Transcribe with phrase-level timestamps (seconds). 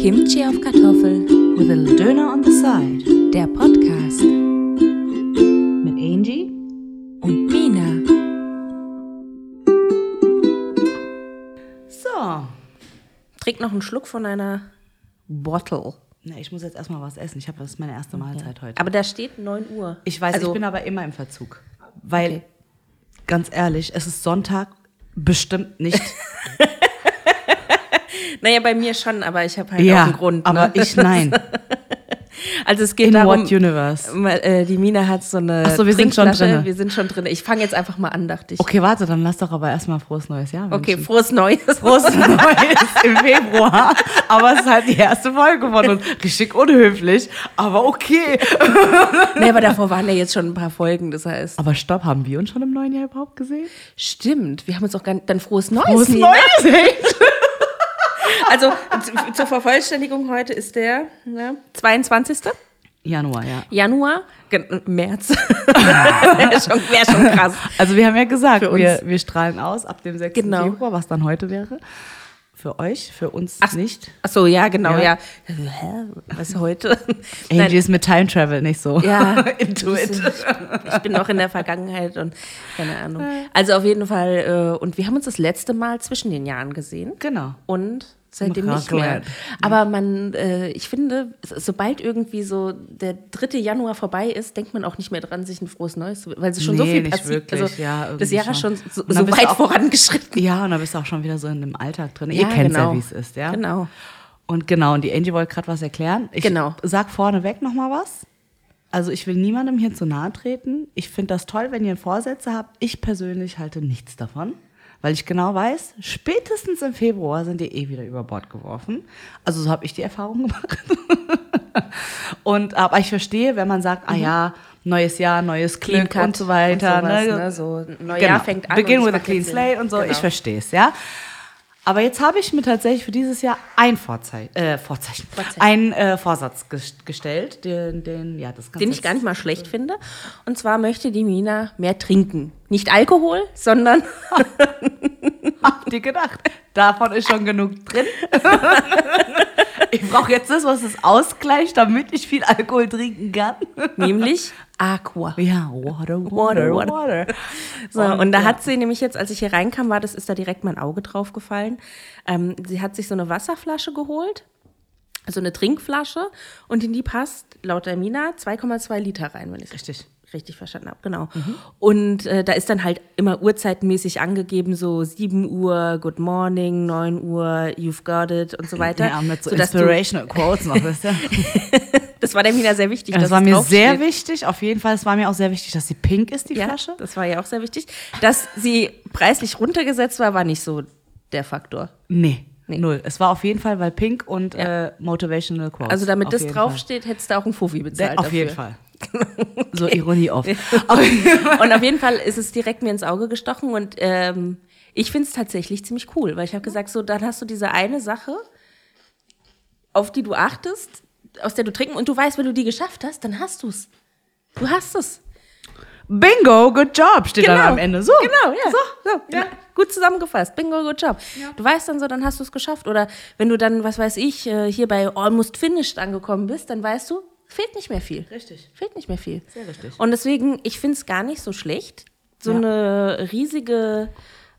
[0.00, 1.26] Kimchi auf Kartoffel,
[1.58, 3.30] With a little Döner on the side.
[3.32, 4.20] der Podcast
[5.84, 6.52] Mit Angie.
[7.22, 8.04] und Mina.
[11.88, 12.46] So.
[13.40, 14.62] Trink noch einen Schluck von einer
[15.26, 15.94] Bottle.
[16.24, 17.38] Na, ich muss jetzt erstmal was essen.
[17.38, 18.80] Ich habe das ist meine erste Mahlzeit heute.
[18.80, 19.96] Aber da steht 9 Uhr.
[20.04, 21.62] Ich weiß, also, ich bin aber immer im Verzug.
[22.02, 22.42] Weil, Okay.
[23.26, 24.68] ganz ehrlich, es ist Sonntag,
[25.16, 26.00] bestimmt nicht.
[28.40, 30.46] Naja, bei mir schon, aber ich habe halt ja, auch einen Grund.
[30.46, 30.72] aber ne?
[30.74, 31.32] ich nein.
[32.64, 34.10] Also es geht In darum, what universe?
[34.42, 36.64] äh, die Mina hat so eine Ach so, wir sind schon drinne.
[36.64, 37.26] Wir sind schon drin.
[37.26, 38.60] Ich fange jetzt einfach mal andachtig.
[38.60, 41.04] Okay, warte, dann lass doch aber erstmal frohes neues Jahr Okay, wünschen.
[41.04, 41.58] frohes Neues.
[41.80, 43.94] Frohes Neues im Februar.
[44.28, 46.02] Aber es ist halt die erste Folge von uns.
[46.22, 48.38] Richtig unhöflich, aber okay.
[49.38, 51.58] nee, aber davor waren ja jetzt schon ein paar Folgen, das heißt.
[51.58, 53.66] Aber stopp, haben wir uns schon im neuen Jahr überhaupt gesehen?
[53.96, 55.86] Stimmt, wir haben uns auch gar nicht, dann frohes Neues.
[55.86, 56.32] Frohes Nina.
[56.62, 57.14] Neues?
[58.50, 58.70] Also
[59.02, 62.38] zu- zur Vervollständigung heute ist der ne, 22.
[63.04, 63.62] Januar, ja.
[63.70, 64.22] Januar,
[64.86, 65.30] März.
[65.66, 67.54] Wäre schon, wär schon krass.
[67.78, 70.34] Also wir haben ja gesagt, wir, wir strahlen aus ab dem 6.
[70.34, 70.64] Genau.
[70.64, 71.78] Februar, was dann heute wäre.
[72.54, 74.10] Für euch, für uns Ach, nicht.
[74.22, 75.16] Ach so, ja, genau, Ja.
[75.46, 76.06] ja.
[76.36, 76.98] Was heute?
[77.52, 80.20] Angie ist mit Time Travel nicht so Ja, into it.
[80.92, 82.34] Ich bin noch in der Vergangenheit und
[82.76, 83.22] keine Ahnung.
[83.54, 86.74] Also auf jeden Fall, äh, und wir haben uns das letzte Mal zwischen den Jahren
[86.74, 87.12] gesehen.
[87.20, 87.54] Genau.
[87.66, 89.04] Und seitdem nicht mehr.
[89.16, 89.26] Raclette.
[89.62, 93.58] Aber man, äh, ich finde, so- sobald irgendwie so der 3.
[93.58, 96.50] Januar vorbei ist, denkt man auch nicht mehr dran, sich ein frohes Neues zu, weil
[96.52, 97.50] es schon so Nee, viel nicht passiert.
[97.50, 97.62] wirklich.
[97.62, 98.76] Also Ja, das Jahr ist schon.
[98.76, 100.42] schon so, so weit auch- vorangeschritten.
[100.42, 102.30] Ja, und dann bist du auch schon wieder so in dem Alltag drin.
[102.30, 102.90] Ja, Ihr kennt genau.
[102.90, 103.50] ja, wie es ist, ja?
[103.50, 103.88] Genau.
[104.46, 106.28] Und genau, und die Angie wollte gerade was erklären.
[106.32, 106.74] Ich Genau.
[106.82, 108.26] sag vorneweg noch mal was.
[108.90, 110.88] Also ich will niemandem hier zu nahe treten.
[110.94, 112.76] Ich finde das toll, wenn ihr Vorsätze habt.
[112.78, 114.54] Ich persönlich halte nichts davon,
[115.00, 119.04] weil ich genau weiß, spätestens im Februar sind die eh wieder über Bord geworfen.
[119.44, 120.78] Also so habe ich die Erfahrung gemacht.
[122.42, 124.54] und aber ich verstehe, wenn man sagt, ah ja,
[124.84, 126.96] neues Jahr, neues Glück und so weiter.
[126.96, 127.36] Und sowas, ne?
[127.36, 127.52] ne?
[127.52, 128.38] So Neujahr Genau.
[128.40, 128.76] fängt an.
[128.76, 129.98] Begin und with a clean slate und so.
[129.98, 130.10] Genau.
[130.10, 130.92] Ich verstehe es, ja.
[131.88, 135.62] Aber jetzt habe ich mir tatsächlich für dieses Jahr ein Vorzeichen, äh, Vorzeichen, Vorzeichen.
[135.62, 139.66] einen äh, Vorsatz ges gestellt, den, den, ja, das den ich gar nicht mal schlecht
[139.66, 139.94] finde.
[140.44, 142.52] Und zwar möchte die Mina mehr trinken.
[142.68, 144.02] Nicht Alkohol, sondern
[145.62, 146.40] Habt ihr gedacht?
[146.78, 148.06] Davon ist schon genug drin.
[149.90, 153.56] ich brauche jetzt das, was es ausgleicht, damit ich viel Alkohol trinken kann.
[153.96, 155.34] nämlich Aqua.
[155.38, 157.34] Ja, water, Water, water, water.
[157.90, 158.44] So, und, da ja.
[158.44, 161.02] hat sie nämlich jetzt, als ich hier reinkam, war das, ist da direkt mein Auge
[161.02, 161.78] drauf gefallen.
[162.28, 164.44] Ähm, sie hat sich so eine Wasserflasche geholt,
[165.26, 166.30] so eine Trinkflasche,
[166.68, 170.06] und in die passt laut der Mina 2,2 Liter rein, wenn ich es Richtig.
[170.32, 170.98] Richtig verstanden habe.
[171.02, 171.28] Genau.
[171.78, 177.22] Und äh, da ist dann halt immer uhrzeitenmäßig angegeben, so 7 Uhr, Good Morning, 9
[177.22, 177.46] Uhr,
[177.76, 179.08] You've got it und so weiter.
[179.08, 181.14] Ja, mit so inspirational Quotes noch, wisst ihr?
[182.20, 183.14] Das war der Mina sehr wichtig.
[183.14, 184.96] Das war mir sehr wichtig, auf jeden Fall.
[184.96, 186.94] Es war mir auch sehr wichtig, dass sie pink ist, die Ja, Flasche.
[186.98, 187.86] das war ja auch sehr wichtig.
[188.20, 190.82] Dass sie preislich runtergesetzt war, war nicht so
[191.30, 191.90] der Faktor.
[192.08, 192.78] Nee, Nee.
[192.78, 193.00] null.
[193.04, 194.86] Es war auf jeden Fall, weil pink und Ja.
[194.88, 195.90] äh, motivational Quotes.
[195.92, 197.90] Also damit auf das draufsteht, hättest du auch einen Fuffi Fall.
[197.90, 198.18] bezahlt.
[198.18, 198.38] Auf dafür.
[198.38, 198.76] jeden Fall.
[199.72, 200.46] So Ironie off.
[200.88, 204.58] Und auf jeden Fall ist es direkt mir ins Auge gestochen und ähm,
[204.94, 207.70] ich finde es tatsächlich ziemlich cool, weil ich habe gesagt, so dann hast du diese
[207.70, 208.36] eine Sache,
[209.92, 211.02] auf die du achtest,
[211.40, 213.68] aus der du trinken und du weißt, wenn du die geschafft hast, dann hast du
[213.68, 213.88] es.
[214.54, 215.20] Du hast es.
[216.08, 218.02] Bingo, good job, steht dann am Ende.
[218.02, 218.12] So.
[218.20, 218.70] Genau, ja.
[218.70, 218.78] So.
[219.04, 219.44] So, ja.
[219.74, 220.56] Gut zusammengefasst.
[220.56, 221.18] Bingo, good job.
[221.56, 222.88] Du weißt dann so, dann hast du es geschafft.
[222.88, 226.82] Oder wenn du dann, was weiß ich, äh, hier bei Almost Finished angekommen bist, dann
[226.82, 228.24] weißt du, fehlt nicht mehr viel.
[228.30, 228.70] Richtig.
[228.74, 229.42] Fehlt nicht mehr viel.
[229.52, 229.98] Sehr richtig.
[229.98, 232.04] Und deswegen, ich finde es gar nicht so schlecht,
[232.40, 232.56] so Ja.
[232.58, 234.10] eine riesige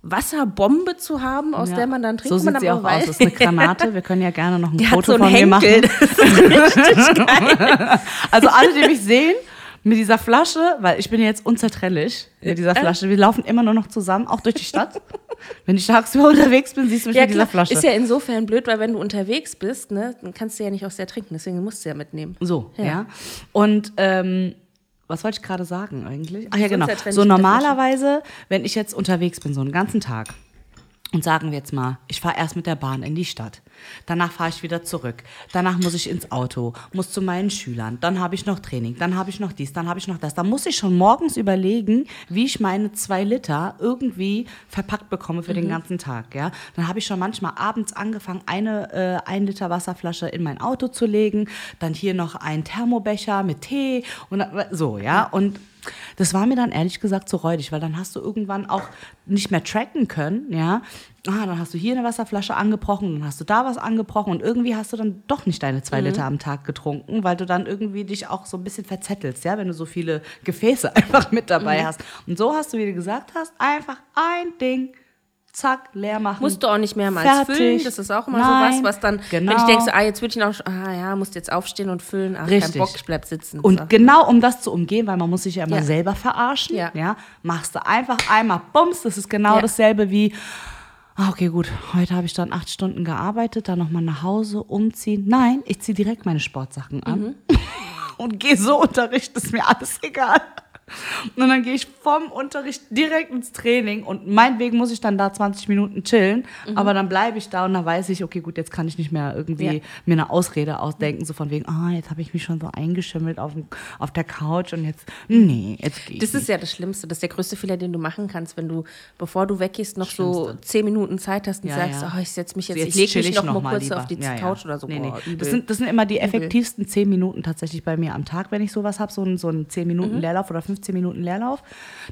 [0.01, 1.75] Wasserbombe zu haben, aus Ja.
[1.77, 2.29] der man dann trinkt.
[2.29, 3.05] So man sieht aber sie auch weiß- aus.
[3.07, 3.93] Das ist eine Granate.
[3.93, 5.81] Wir können ja gerne noch ein Die Foto so von einen mir Henkel.
[5.81, 5.99] machen.
[5.99, 6.39] Das ist
[6.87, 7.99] richtig geil.
[8.31, 9.35] Also alle, die mich sehen,
[9.83, 13.09] mit dieser Flasche, weil ich bin jetzt unzertrennlich mit dieser Flasche.
[13.09, 15.01] Wir laufen immer nur noch zusammen, auch durch die Stadt.
[15.65, 17.47] Wenn ich tagsüber unterwegs bin, siehst du mich Ja, mit dieser.
[17.47, 17.73] Flasche.
[17.73, 20.85] Ist ja insofern blöd, weil wenn du unterwegs bist, ne, dann kannst du ja nicht
[20.85, 21.33] aus der trinken.
[21.33, 22.35] Deswegen musst du ja mitnehmen.
[22.41, 22.83] So, ja.
[22.83, 23.05] Ja.
[23.53, 24.55] Und ähm,
[25.07, 26.47] was wollte ich gerade sagen eigentlich?
[26.51, 26.87] Ach ja, genau.
[27.09, 30.27] So normalerweise, wenn ich jetzt unterwegs bin, so einen ganzen Tag,
[31.11, 33.61] und sagen wir jetzt mal, ich fahre erst mit der Bahn in die Stadt.
[34.05, 35.23] Danach fahre ich wieder zurück.
[35.51, 37.97] Danach muss ich ins Auto, muss zu meinen Schülern.
[38.01, 40.33] Dann habe ich noch Training, dann habe ich noch dies, dann habe ich noch das.
[40.33, 45.53] Dann muss ich schon morgens überlegen, wie ich meine zwei Liter irgendwie verpackt bekomme für
[45.53, 46.33] den ganzen Tag.
[46.35, 46.51] Ja?
[46.75, 50.87] Dann habe ich schon manchmal abends angefangen, eine äh, ein Liter Wasserflasche in mein Auto
[50.87, 51.47] zu legen.
[51.79, 55.23] Dann hier noch einen Thermobecher mit Tee und dann- so, ja.
[55.25, 55.59] Und
[56.15, 58.83] Das war mir dann ehrlich gesagt zu räudig, weil dann hast du irgendwann auch
[59.25, 60.81] nicht mehr tracken können, ja.
[61.27, 64.41] Ah, dann hast du hier eine Wasserflasche angebrochen, dann hast du da was angebrochen und
[64.41, 67.65] irgendwie hast du dann doch nicht deine zwei Liter am Tag getrunken, weil du dann
[67.65, 71.49] irgendwie dich auch so ein bisschen verzettelst, ja, wenn du so viele Gefäße einfach mit
[71.49, 72.03] dabei hast.
[72.25, 74.93] Und so hast du, wie du gesagt hast, einfach ein Ding
[75.53, 76.41] zack, leer machen.
[76.41, 77.55] Musst du auch nicht mehrmals Fertig.
[77.55, 77.83] füllen.
[77.83, 79.51] Das ist auch immer Nein, sowas, was dann, genau.
[79.51, 82.01] wenn ich denke, so, ah, jetzt würde ich noch, ah ja, musst jetzt aufstehen und
[82.01, 82.73] füllen, ach, Richtig.
[82.73, 83.59] kein Bock, ich bleib sitzen.
[83.59, 83.85] Und so.
[83.87, 85.83] genau um das zu umgehen, weil man muss sich ja immer Ja.
[85.83, 86.91] selber verarschen, ja.
[86.93, 87.15] Ja.
[87.43, 89.61] machst du einfach einmal Bums, das ist genau Ja.
[89.61, 90.33] dasselbe wie,
[91.15, 95.25] ah, okay, gut, heute habe ich dann acht Stunden gearbeitet, dann nochmal nach Hause, umziehen.
[95.27, 97.35] Nein, ich ziehe direkt meine Sportsachen an Mhm.
[98.17, 100.41] und gehe so Unterricht, ist mir alles egal.
[101.35, 105.31] Und dann gehe ich vom Unterricht direkt ins Training und meinetwegen muss ich dann da
[105.33, 106.45] 20 Minuten chillen,
[106.75, 109.11] aber dann bleibe ich da und dann weiß ich, okay, gut, jetzt kann ich nicht
[109.11, 109.73] mehr irgendwie Ja.
[110.05, 113.39] mir eine Ausrede ausdenken, so von wegen, ah, jetzt habe ich mich schon so eingeschimmelt
[113.39, 113.53] auf,
[113.99, 116.41] auf der Couch und jetzt, nee, jetzt gehe ich Das nicht.
[116.43, 117.07] ist ja das Schlimmste.
[117.07, 118.83] Das ist der größte Fehler, den du machen kannst, wenn du,
[119.17, 122.13] bevor du weggehst, noch so zehn Minuten Zeit hast und Ja, sagst, ja.
[122.15, 123.97] oh, ich setze mich jetzt, Jetzt ich lege mich ich noch, noch mal kurz lieber.
[123.97, 124.17] auf die.
[124.19, 124.87] Couch oder so.
[124.87, 125.11] Nee, nee.
[125.25, 125.37] übel.
[125.37, 128.61] Das, sind, das sind immer die effektivsten 10 Minuten tatsächlich bei mir am Tag, wenn
[128.61, 130.21] ich sowas habe, so einen, so einen 10 Minuten Mhm.
[130.21, 131.61] Leerlauf oder 15 Minuten Leerlauf.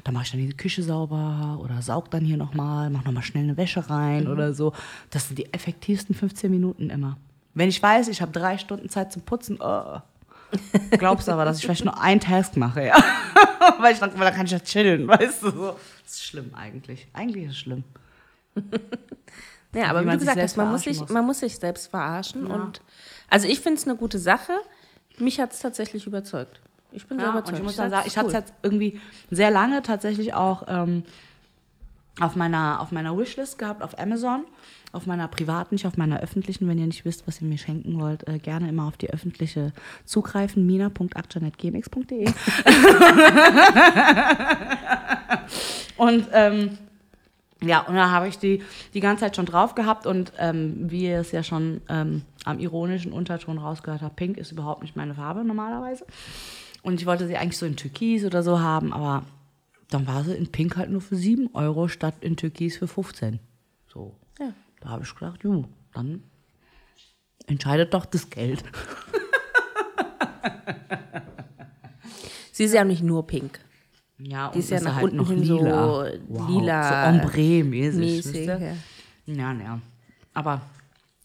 [0.04, 3.44] Da mache ich dann die Küche sauber oder saug dann hier nochmal, mache nochmal schnell
[3.44, 4.30] eine Wäsche rein Mhm.
[4.30, 4.72] oder so.
[5.10, 7.16] Das sind die effektivsten 15 Minuten immer.
[7.54, 9.98] Wenn ich weiß, ich habe drei Stunden Zeit zum Putzen, oh.
[10.98, 12.96] glaubst du aber, dass ich vielleicht nur einen Task mache, ja.
[13.80, 15.50] weil, ich dann, weil dann kann ich ja chillen, weißt du.
[15.50, 15.76] So.
[16.04, 17.06] Das ist schlimm eigentlich.
[17.12, 17.84] Eigentlich ist es schlimm.
[19.74, 21.10] Ja, aber wie wie, du gesagt hast, man muss, sich, muss.
[21.10, 22.46] man muss sich selbst verarschen.
[22.46, 22.80] Und
[23.28, 24.52] also ich finde es eine gute Sache.
[25.18, 26.60] Mich hat es tatsächlich überzeugt.
[26.92, 28.40] Ich bin Ja, und ich muss dann sagen, ich hatte es cool.
[28.40, 29.00] jetzt irgendwie
[29.30, 31.02] sehr lange tatsächlich auch ähm,
[32.20, 34.44] auf, meiner, auf meiner Wishlist gehabt, auf Amazon.
[34.90, 36.66] Auf meiner privaten, nicht auf meiner öffentlichen.
[36.66, 39.74] Wenn ihr nicht wisst, was ihr mir schenken wollt, äh, gerne immer auf die öffentliche
[40.06, 40.64] zugreifen.
[40.64, 42.24] mina.akjanetgmx.de
[45.98, 46.78] Und ähm,
[47.62, 48.62] ja, und da habe ich die
[48.94, 52.60] die ganze Zeit schon drauf gehabt und ähm, wie ihr es ja schon ähm, am
[52.60, 56.06] ironischen Unterton rausgehört habt, Pink ist überhaupt nicht meine Farbe normalerweise.
[56.82, 59.24] Und ich wollte sie eigentlich so in Türkis oder so haben, aber
[59.90, 63.40] dann war sie in Pink halt nur für 7 Euro statt in Türkis für 15.
[63.86, 64.14] So.
[64.38, 64.52] Ja.
[64.80, 66.22] Da habe ich gedacht, ju, dann
[67.46, 68.62] entscheidet doch das Geld.
[72.52, 73.60] Sie ist ja nicht nur pink.
[74.18, 76.10] Ja, Die ist ja nach halt unten noch hin so lila.
[76.26, 78.46] Wow, lila, So ombre-mäßig.
[78.46, 78.58] ja.
[79.26, 79.80] Ja, ja.
[80.34, 80.62] Aber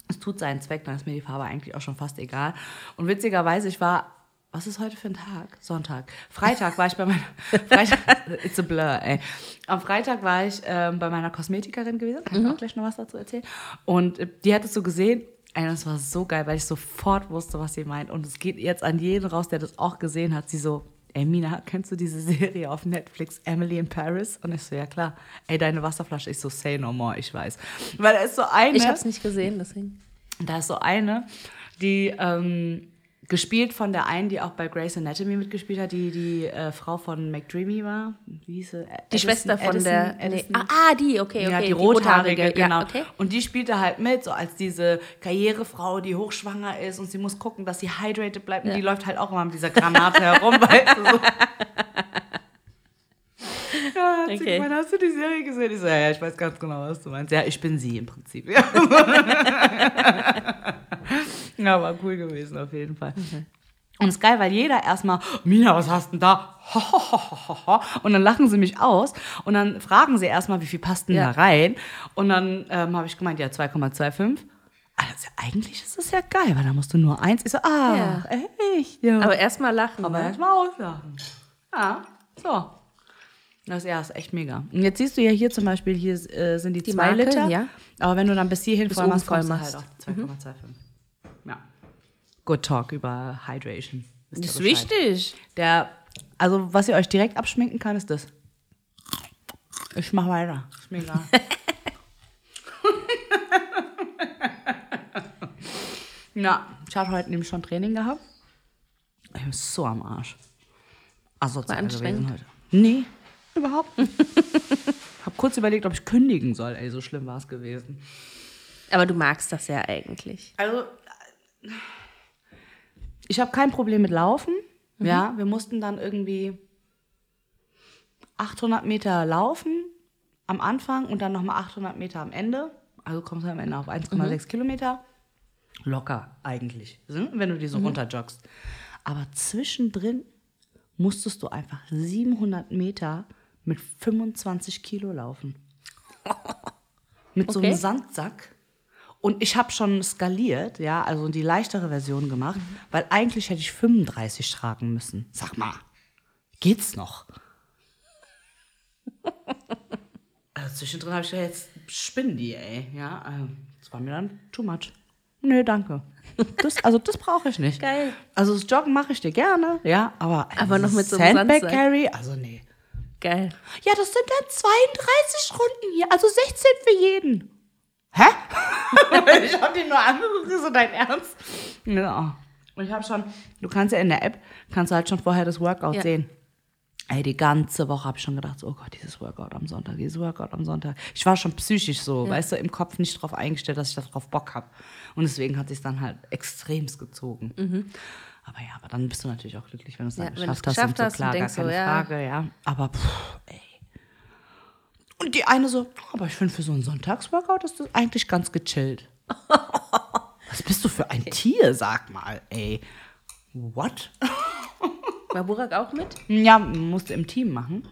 [0.08, 2.54] es tut seinen Zweck, dann ist mir die Farbe eigentlich auch schon fast egal.
[2.98, 4.13] Und witzigerweise, ich war,
[4.54, 5.58] was ist heute für ein Tag?
[5.62, 6.12] Sonntag.
[6.30, 7.24] Freitag war ich bei meiner,
[7.68, 8.00] Freitag,
[8.44, 9.20] it's a blur, ey.
[9.66, 12.96] Am Freitag war ich ähm, bei meiner Kosmetikerin gewesen, kann ich auch gleich noch was
[12.96, 13.44] dazu erzählen.
[13.86, 15.24] Und äh, die hat es so gesehen,
[15.56, 18.12] ey, das war so geil, weil ich sofort wusste, was sie meint.
[18.12, 20.52] Und es geht jetzt an jeden raus, der das auch gesehen hat.
[20.52, 20.86] Sie so,
[21.16, 24.40] ey Mina, kennst du diese Serie auf Netflix, Emily in Paris?
[24.44, 25.18] Und ich so, ja klar.
[25.48, 26.30] Ey, deine Wasserflasche.
[26.30, 27.58] Ich so, say no more, ich weiß.
[27.98, 28.78] Weil da ist so eine...
[28.78, 30.00] Ich habe es nicht gesehen, deswegen.
[30.46, 31.26] Da ist so eine,
[31.82, 32.93] die ähm,
[33.30, 36.98] gespielt von der einen, die auch bei Grey's Anatomy mitgespielt hat, die die äh, Frau
[36.98, 38.14] von McDreamy war.
[38.26, 38.86] Wie hieß sie?
[39.12, 40.14] Die Schwester von Edison, der.
[40.16, 40.26] Nee.
[40.26, 40.56] Edison.
[40.56, 41.52] Ah, ah, die, okay, okay.
[41.52, 42.80] ja, die rothaarige, genau.
[42.80, 43.04] Ja, okay.
[43.18, 47.40] Und die spielte halt mit, so als diese Karrierefrau, die hochschwanger ist und sie muss
[47.40, 48.66] gucken, dass sie hydrated bleibt.
[48.66, 48.78] Und Ja.
[48.78, 51.20] die läuft halt auch immer mit dieser Granate herum, weißt du, so.
[53.96, 54.56] Ja, Okay.
[54.58, 55.72] gemeint, hast du die Serie gesehen?
[55.72, 57.32] Ich so, ja, ja, ich weiß ganz genau, was du meinst.
[57.32, 58.50] Ja, ich bin sie im Prinzip.
[58.50, 58.64] Ja,
[61.66, 63.14] ja war cool gewesen auf jeden Fall.
[64.00, 66.58] Und es ist geil, weil jeder erstmal, Mina, was hast du denn da?
[68.04, 69.14] Und dann lachen sie mich aus
[69.46, 71.32] und dann fragen sie erstmal, wie viel passt denn Ja.
[71.32, 71.76] da rein?
[72.16, 74.40] Und dann ähm, habe ich gemeint, ja, 2,25.
[74.96, 77.44] Also eigentlich ist das ja geil, weil da musst du nur eins.
[77.46, 78.24] Ich so, ah, Ja.
[78.78, 79.04] echt?
[79.04, 79.20] Ja.
[79.22, 80.04] Aber erstmal lachen.
[80.06, 80.26] Aber ne?
[80.26, 81.16] erstmal auslachen.
[81.74, 82.02] Ja,
[82.42, 82.70] so.
[83.66, 84.64] Das ja, ist echt mega.
[84.74, 87.24] Und jetzt siehst du ja hier zum Beispiel, hier äh, sind die, Die zwei Marke,
[87.24, 87.48] Liter.
[87.48, 87.68] ja.
[88.00, 89.76] Aber wenn du dann bis hierhin Bis voll machst, voll machst.
[89.76, 90.54] halt auf 2,25.
[91.46, 91.62] Ja.
[92.46, 94.06] Good Talk über Hydration.
[94.32, 95.36] Ihr Das ist wichtig.
[95.58, 95.90] Der,
[96.38, 98.28] also was ihr euch direkt abschminken kann, ist das.
[99.96, 100.68] Ich mach weiter.
[100.80, 101.20] Ist mir egal.
[106.36, 108.22] ja, ich hatte heute nämlich schon Training gehabt.
[109.36, 110.36] Ich bin so am Arsch.
[111.40, 112.32] Also War anstrengend?
[112.32, 112.46] heute.
[112.72, 113.04] Nee,
[113.56, 114.12] überhaupt nicht.
[115.26, 116.76] Hab kurz überlegt, ob ich kündigen soll.
[116.76, 118.02] Ey, so schlimm war es gewesen.
[118.92, 120.54] Aber du magst das ja eigentlich.
[120.58, 120.86] Also,
[123.28, 124.54] ich habe kein Problem mit Laufen.
[125.00, 126.58] Ja, wir mussten dann irgendwie
[128.38, 129.86] 800 Meter laufen
[130.48, 132.72] am Anfang und dann nochmal 800 Meter am Ende.
[133.04, 135.04] Also kommst du am Ende auf 1,6 Kilometer.
[135.84, 138.42] Locker eigentlich, ne, wenn du die so runterjoggst.
[139.04, 140.24] Aber zwischendrin
[140.98, 143.26] musstest du einfach 700 Meter
[143.66, 145.56] mit 25 Kilo laufen.
[147.36, 147.78] Mit so einem Okay.
[147.78, 148.53] Sandsack.
[149.24, 152.60] Und ich habe schon skaliert, ja, also die leichtere Version gemacht,
[152.92, 155.30] weil eigentlich hätte ich 35 tragen müssen.
[155.32, 155.74] Sag mal,
[156.60, 157.26] geht's noch?
[160.56, 162.88] Also zwischendrin habe ich gedacht, jetzt spinnen die, ey.
[162.94, 164.94] Ja, ähm, das war mir dann too much.
[165.42, 166.04] Nö, danke.
[166.62, 167.82] Das, also das brauche ich nicht.
[167.82, 168.14] Geil.
[168.36, 171.62] Also das Joggen mache ich dir gerne, ja, aber, Aber noch mit so einem Sandbag.
[171.70, 172.62] Carry, also nee.
[173.20, 173.50] Geil.
[173.84, 177.53] Ja, das sind dann 32 Runden hier, also 16 für jeden.
[178.14, 178.24] Hä?
[179.46, 181.36] ich habe den nur angeguckt, ist so dein Ernst?
[181.86, 182.38] Ja.
[182.76, 183.24] Und ich habe schon,
[183.62, 184.40] du kannst ja in der App,
[184.72, 186.02] kannst du halt schon vorher das Workout Ja.
[186.02, 186.30] sehen.
[187.10, 189.98] Ey, die ganze Woche habe ich schon gedacht, so, oh Gott, dieses Workout am Sonntag,
[189.98, 190.96] dieses Workout am Sonntag.
[191.14, 194.30] Ich war schon psychisch so, weißt du, im Kopf nicht drauf eingestellt, dass ich darauf
[194.30, 194.68] Bock habe.
[195.16, 197.52] Und deswegen hat sich dann halt extremst gezogen.
[198.46, 200.38] Aber ja, aber dann bist du natürlich auch glücklich, wenn du es dann Mhm.
[200.40, 200.76] Ja, du geschafft es hast.
[200.76, 201.86] geschafft und hast so klar, und gar denkst so, keine ja.
[201.86, 202.46] Frage, ja.
[202.66, 203.62] Aber pff, ey.
[205.24, 208.52] Und die eine so, aber ich finde, für so einen Sonntagsworkout ist das eigentlich ganz
[208.52, 209.08] gechillt.
[210.50, 212.82] Was bist du für ein Tier, sag mal, ey.
[213.54, 214.12] What?
[215.30, 216.08] War Burak auch mit?
[216.28, 217.88] Ja, musst du im Team machen.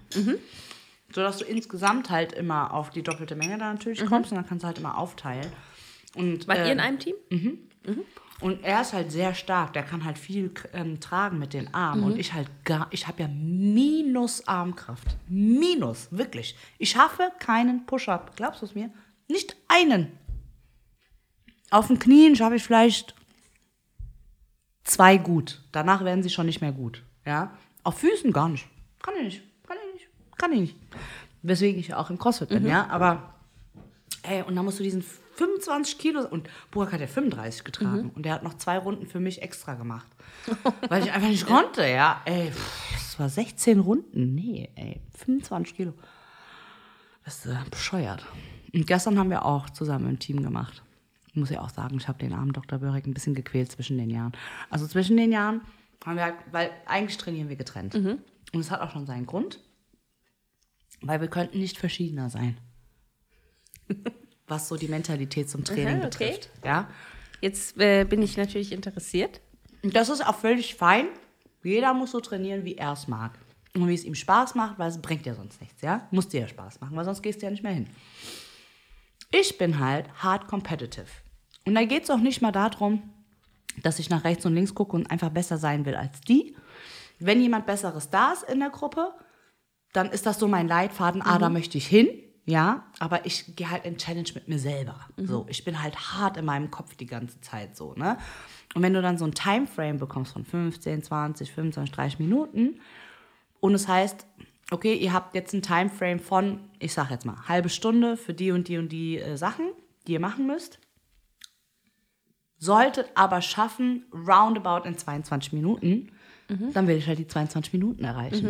[1.13, 4.47] So dass du insgesamt halt immer auf die doppelte Menge da natürlich kommst und dann
[4.47, 5.51] kannst du halt immer aufteilen.
[6.15, 7.15] Und, Wart ihr ähm, in einem Team?
[8.41, 12.03] Und er ist halt sehr stark, der kann halt viel ähm, tragen mit den Armen.
[12.03, 15.07] Und ich halt gar, ich habe ja minus Armkraft.
[15.27, 16.55] Minus, wirklich.
[16.77, 18.35] Ich schaffe keinen Push-Up.
[18.35, 18.89] Glaubst du es mir?
[19.27, 20.11] Nicht einen.
[21.69, 23.15] Auf den Knien schaffe ich vielleicht
[24.83, 25.61] zwei gut.
[25.71, 27.03] Danach werden sie schon nicht mehr gut.
[27.25, 27.57] Ja?
[27.83, 28.67] Auf Füßen gar nicht.
[29.01, 29.43] Kann ich nicht.
[29.67, 30.07] Kann ich nicht.
[30.37, 30.75] Kann ich nicht.
[31.43, 32.87] Weswegen ich auch im CrossFit bin, ja.
[32.89, 33.31] Aber
[34.23, 35.03] Ey, und dann musst du diesen
[35.41, 38.11] 25 Kilo, und Burak hat ja 35 getragen.
[38.13, 40.07] Und der hat noch zwei Runden für mich extra gemacht.
[40.89, 42.21] weil ich einfach nicht konnte, ja.
[42.25, 42.51] Ey,
[42.93, 44.35] das war 16 Runden.
[44.35, 45.93] Nee, ey, 25 Kilo.
[47.25, 48.25] Das ist äh, bescheuert.
[48.73, 50.83] Und gestern haben wir auch zusammen im Team gemacht.
[51.27, 52.79] Ich muss ja auch sagen, ich habe den armen Dr.
[52.79, 54.33] Börek ein bisschen gequält zwischen den Jahren.
[54.69, 55.61] Also zwischen den Jahren
[56.05, 57.95] haben wir halt, weil eigentlich trainieren wir getrennt.
[57.95, 59.59] Und es hat auch schon seinen Grund,
[61.01, 62.57] weil wir könnten nicht verschiedener sein.
[64.51, 66.09] Was so die Mentalität zum Training Aha, okay.
[66.09, 66.49] betrifft.
[66.65, 66.89] Ja?
[67.39, 69.39] Jetzt äh, bin ich natürlich interessiert.
[69.81, 71.07] Das ist auch völlig fein.
[71.63, 73.31] Jeder muss so trainieren, wie er es mag.
[73.73, 76.05] Und wie es ihm Spaß macht, weil es bringt ja sonst nichts, ja?
[76.11, 77.87] Muss dir ja Spaß machen, weil sonst gehst du ja nicht mehr hin.
[79.31, 81.07] Ich bin halt hard competitive.
[81.65, 83.01] Und da geht es auch nicht mal darum,
[83.81, 86.57] dass ich nach rechts und links gucke und einfach besser sein will als die.
[87.19, 89.13] Wenn jemand Besseres da ist in der Gruppe,
[89.93, 92.09] dann ist das so mein Leitfaden, ah, da möchte ich hin,
[92.51, 94.99] ja, aber ich gehe halt in Challenge mit mir selber.
[95.15, 98.17] So, ich bin halt hart in meinem Kopf die ganze Zeit so, ne?
[98.73, 102.81] Und wenn du dann so ein Timeframe bekommst von 15, 20, 25, 30 Minuten
[103.61, 104.25] und es heißt,
[104.69, 108.51] okay, ihr habt jetzt ein Timeframe von, ich sag jetzt mal, halbe Stunde für die
[108.51, 109.71] und die und die äh, Sachen,
[110.07, 110.79] die ihr machen müsst,
[112.57, 116.11] solltet aber schaffen, roundabout in 22 Minuten,
[116.73, 118.45] dann will ich halt die 22 Minuten erreichen.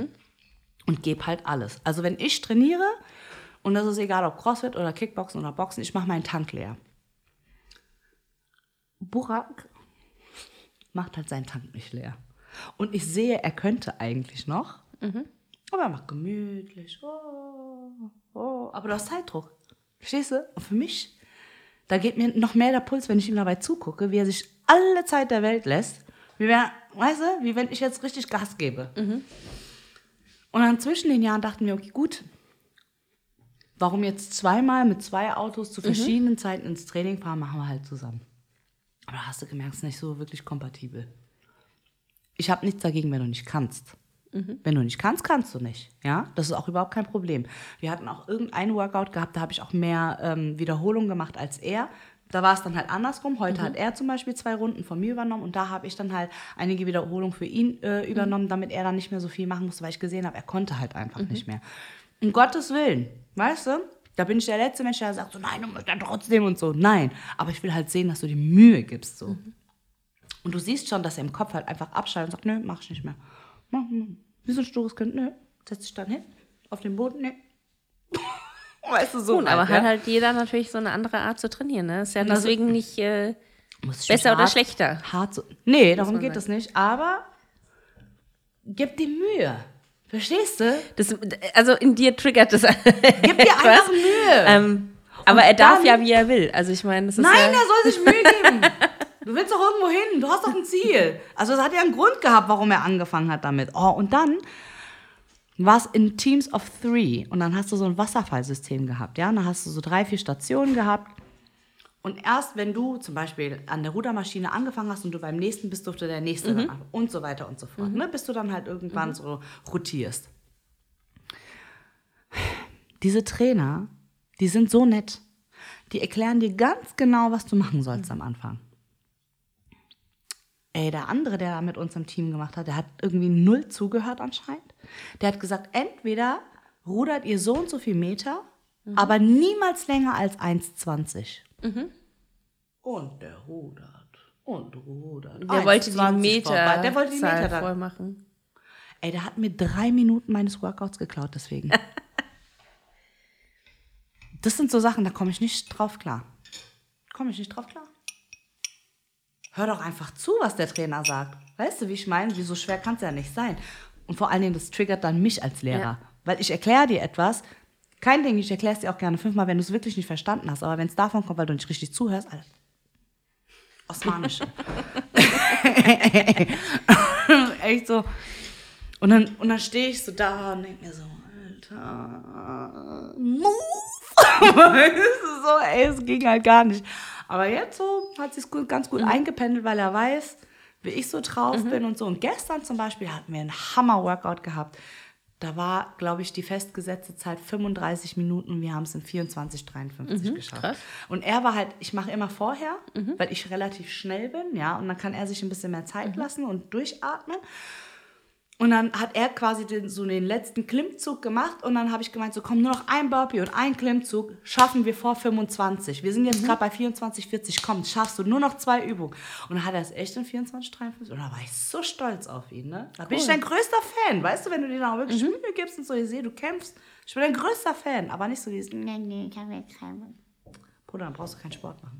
[0.88, 1.79] Und gebe halt alles.
[1.84, 2.84] Also wenn ich trainiere,
[3.63, 6.77] und das ist egal ob Crossfit oder Kickboxen oder Boxen, ich mache meinen Tank leer.
[9.00, 9.70] Burak
[10.94, 12.18] macht halt seinen Tank nicht leer.
[12.77, 14.80] Und ich sehe, er könnte eigentlich noch,
[15.72, 17.00] aber er macht gemütlich.
[17.01, 18.70] Oh, oh.
[18.74, 19.56] Aber du hast Zeitdruck.
[20.00, 20.46] Verstehst du?
[20.56, 21.18] Und für mich,
[21.88, 24.50] da geht mir noch mehr der Puls, wenn ich ihm dabei zugucke, wie er sich
[24.68, 26.06] alle Zeit der Welt lässt.
[26.38, 26.60] Wie wenn,
[26.94, 28.91] weißt du, wie wenn ich jetzt richtig Gas gebe.
[30.51, 32.24] Und dann zwischen den Jahren dachten wir, okay, gut,
[33.81, 37.85] warum jetzt zweimal mit zwei Autos zu verschiedenen Zeiten ins Training fahren, machen wir halt
[37.85, 38.21] zusammen.
[39.07, 41.07] Aber da hast du gemerkt, es ist nicht so wirklich kompatibel.
[42.38, 43.97] Ich habe nichts dagegen, wenn du nicht kannst.
[44.63, 45.89] Wenn du nicht kannst, kannst du nicht.
[46.03, 47.45] Ja, das ist auch überhaupt kein Problem.
[47.81, 51.57] Wir hatten auch irgendeinen Workout gehabt, da habe ich auch mehr ähm, Wiederholungen gemacht als
[51.57, 51.89] er.
[52.29, 53.39] Da war es dann halt andersrum.
[53.39, 56.13] Heute hat er zum Beispiel zwei Runden von mir übernommen und da habe ich dann
[56.13, 59.65] halt einige Wiederholungen für ihn äh, übernommen, damit er dann nicht mehr so viel machen
[59.65, 61.59] musste, weil ich gesehen habe, er konnte halt einfach nicht mehr.
[62.21, 63.79] Um Gottes Willen, weißt du?
[64.15, 66.59] Da bin ich der letzte Mensch, der sagt so, nein, du musst dann trotzdem und
[66.59, 66.73] so.
[66.73, 69.38] Nein, aber ich will halt sehen, dass du die Mühe gibst so.
[70.43, 72.81] Und du siehst schon, dass er im Kopf halt einfach abschaltet und sagt, nö, mach
[72.81, 73.15] ich nicht mehr.
[73.69, 74.05] Mach, mach.
[74.43, 75.31] Wie so ein stures Kind, nö.
[75.67, 76.23] Setz dich dann hin,
[76.69, 77.29] auf den Boden, nö.
[78.89, 79.77] weißt du, so Gut, halt, aber ja?
[79.77, 81.85] hat halt jeder natürlich so eine andere Art zu trainieren.
[81.85, 82.01] Ne?
[82.01, 83.35] Ist ja das- deswegen nicht äh,
[84.07, 85.01] besser oder hart- schlechter.
[85.13, 85.43] Hart so.
[85.65, 86.75] Nee, darum geht es nicht.
[86.75, 87.23] Aber
[88.65, 89.55] gib dir Mühe.
[90.12, 90.77] Verstehst du?
[90.98, 91.15] Das,
[91.53, 92.63] also in dir triggert das.
[92.63, 94.46] Gib dir einfach Mühe.
[94.46, 94.91] ähm,
[95.25, 96.51] aber er darf ja, wie er will.
[96.53, 98.62] Also ich meine, das ist Nein, ja, er soll sich Mühe geben.
[99.24, 101.20] Du willst doch irgendwo hin, du hast doch ein Ziel.
[101.36, 103.70] Also es hat ja einen Grund gehabt, warum er angefangen hat damit.
[103.74, 104.38] Oh, und dann
[105.58, 109.30] war es in Teams of Three und dann hast du so ein Wasserfallsystem gehabt, ja.
[109.30, 111.21] Und dann hast du so drei, vier Stationen gehabt.
[112.03, 115.70] Und erst wenn du zum Beispiel an der Rudermaschine angefangen hast und du beim nächsten
[115.70, 117.93] bist, durfte der nächste dann an und so weiter und so fort.
[117.93, 118.08] Ne?
[118.08, 119.39] Bis du dann halt irgendwann so
[119.72, 120.29] rotierst.
[123.03, 123.88] Diese Trainer,
[124.39, 125.22] die sind so nett.
[125.91, 128.60] Die erklären dir ganz genau, was du machen sollst am Anfang.
[130.74, 133.67] Ey, der andere, der da mit uns im Team gemacht hat, der hat irgendwie null
[133.67, 134.74] zugehört anscheinend.
[135.20, 136.39] Der hat gesagt, entweder
[136.88, 138.41] rudert ihr so und so viel Meter,
[138.96, 141.39] aber niemals länger als 1,20.
[142.82, 145.44] Und der rudert und rudert.
[145.44, 146.82] Der wollte die 1,20 Meter, vorbei.
[146.82, 148.25] Der wollte die Zahl Meter voll machen.
[149.01, 151.72] Ey, der hat mir drei Minuten meines Workouts geklaut, deswegen.
[154.41, 156.25] das sind so Sachen, da komme ich nicht drauf klar.
[157.13, 157.88] Komme ich nicht drauf klar.
[159.53, 161.38] Hör doch einfach zu, was der Trainer sagt.
[161.58, 162.36] Weißt du, wie ich meine?
[162.38, 163.58] Wie so schwer kann es ja nicht sein.
[164.08, 165.80] Und vor allen Dingen, das triggert dann mich als Lehrer.
[165.80, 166.00] Ja.
[166.24, 167.44] Weil ich erkläre dir etwas.
[168.01, 170.50] Kein Ding, ich erkläre es dir auch gerne fünfmal, wenn du es wirklich nicht verstanden
[170.50, 170.63] hast.
[170.63, 172.46] Aber wenn es davon kommt, weil du nicht richtig zuhörst, Alter.
[173.88, 174.46] Osmanische.
[177.63, 178.03] Echt so.
[179.00, 181.03] Und dann, und dann stehe ich so da und denke mir so,
[181.46, 183.51] Alter, move!
[184.41, 185.01] weißt du,
[185.43, 186.86] so, ey, es ging halt gar nicht.
[187.27, 190.38] Aber jetzt so hat sich ganz gut eingependelt, weil er weiß,
[190.81, 192.05] wie ich so drauf bin und so.
[192.05, 194.77] Und gestern zum Beispiel hatten wir einen Hammer-Workout gehabt.
[195.41, 199.65] Da war, glaube ich, die festgesetzte Zeit 35 Minuten und wir haben es in 24,
[199.65, 200.62] 53 geschafft.
[200.62, 200.77] krass.
[201.10, 202.75] Und er war halt, ich mache immer vorher,
[203.17, 206.15] weil ich relativ schnell bin, ja, und dann kann er sich ein bisschen mehr Zeit
[206.15, 207.38] lassen und durchatmen.
[208.62, 212.12] Und dann hat er quasi den, so den letzten Klimmzug gemacht und dann habe ich
[212.12, 216.03] gemeint, so komm, nur noch ein Burpee und ein Klimmzug schaffen wir vor 25.
[216.03, 219.15] Wir sind jetzt gerade bei 24, 40, komm, schaffst du nur noch zwei Übungen.
[219.50, 222.27] Und dann hat er es echt in 24, 53 und da war ich so stolz
[222.27, 222.91] auf ihn, ne?
[222.98, 225.53] Da bin ich dein größter Fan, weißt du, wenn du dir da auch wirklich Mühe
[225.56, 226.77] gibst und so, ich sehe, du kämpfst.
[227.08, 230.20] Ich bin dein größter Fan, aber nicht so dieses, nee, nee, ich habe jetzt keinen.
[230.86, 232.00] Bruder, dann brauchst du keinen Sport machen.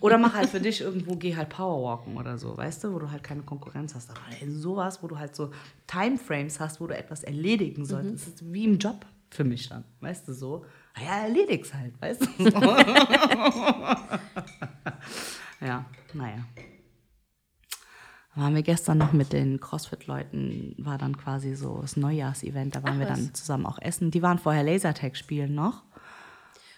[0.00, 3.10] Oder mach halt für dich irgendwo, geh halt Powerwalken oder so, weißt du, wo du
[3.10, 4.10] halt keine Konkurrenz hast.
[4.10, 5.50] Aber in sowas, wo du halt so
[5.88, 9.84] Timeframes hast, wo du etwas erledigen sollst, das ist wie im Job für mich dann,
[10.00, 10.64] weißt du, so.
[10.96, 12.26] Na Ja, erledig's halt, weißt du.
[12.38, 12.50] So.
[15.60, 16.44] ja, naja.
[18.34, 22.94] Waren wir gestern noch mit den CrossFit-Leuten, war dann quasi so das Neujahrsevent, da waren
[22.94, 24.10] Ach, wir dann zusammen auch essen.
[24.10, 25.82] Die waren vorher Lasertag spielen noch.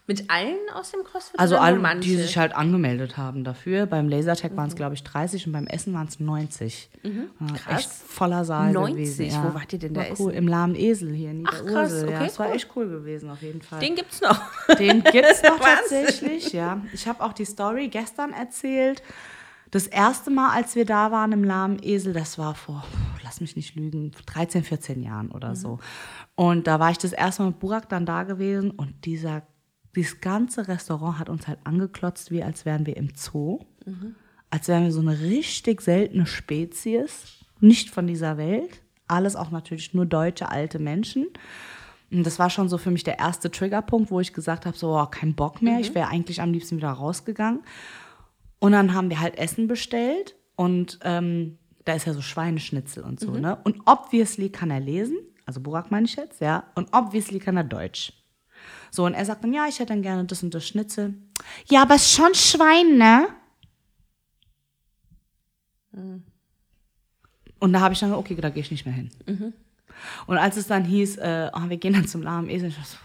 [0.07, 1.41] Mit allen aus dem CrossFit?
[1.41, 2.09] Also alle, manche?
[2.11, 3.87] die sich halt angemeldet haben dafür.
[3.87, 6.91] Beim Lasertag waren es, glaube ich, 30 und beim Essen waren es 90.
[7.03, 7.11] Ja,
[7.57, 7.79] Krass.
[7.81, 8.95] Echt voller Saal 90?
[8.97, 9.27] gewesen.
[9.31, 9.45] Ja.
[9.51, 10.31] Wo wart ihr denn da war cool.
[10.31, 10.31] essen?
[10.33, 11.65] Im Lahmen Esel hier in Ach, krass.
[11.65, 12.11] Niederursel.
[12.11, 12.55] Ja, Okay, das war cool.
[12.57, 13.81] echt cool gewesen auf jeden Fall.
[13.81, 14.39] Den gibt's noch.
[14.79, 16.05] Den gibt's noch Wahnsinn.
[16.05, 16.83] tatsächlich, ja.
[16.93, 19.03] Ich habe auch die Story gestern erzählt.
[19.71, 22.85] Das erste Mal, als wir da waren im Lahmen Esel, das war vor,
[23.25, 25.55] lass mich nicht lügen, 13, 14 Jahren oder Mhm.
[25.57, 25.79] so.
[26.37, 29.43] Und da war ich das erste Mal mit Burak dann da gewesen und dieser,
[29.97, 33.61] dieses ganze Restaurant hat uns halt angeklotzt, wie als wären wir im Zoo.
[33.85, 34.15] Mhm.
[34.51, 38.83] Als wären wir so eine richtig seltene Spezies, nicht von dieser Welt.
[39.07, 41.27] Alles auch natürlich nur deutsche alte Menschen.
[42.11, 44.97] Und das war schon so für mich der erste Triggerpunkt, wo ich gesagt habe, so,
[44.97, 47.63] oh, kein Bock mehr, ich wäre eigentlich am liebsten wieder rausgegangen.
[48.61, 53.21] Und dann haben wir halt Essen bestellt und ähm, da ist ja so Schweineschnitzel und
[53.21, 53.59] so, ne?
[53.65, 57.65] Und obviously kann er lesen, also Burak meine ich jetzt, ja, und obviously kann er
[57.65, 58.13] Deutsch.
[58.95, 61.15] So, und er sagt dann, ja, ich hätte dann gerne das und das Schnitzel.
[61.69, 63.27] Ja, aber ist schon Schwein, ne?
[67.59, 69.11] Und da habe ich dann, gesagt, okay, da gehe ich nicht mehr hin.
[70.29, 72.97] Und als es dann hieß, äh, oh, wir gehen dann zum lahmen Esel, ich so,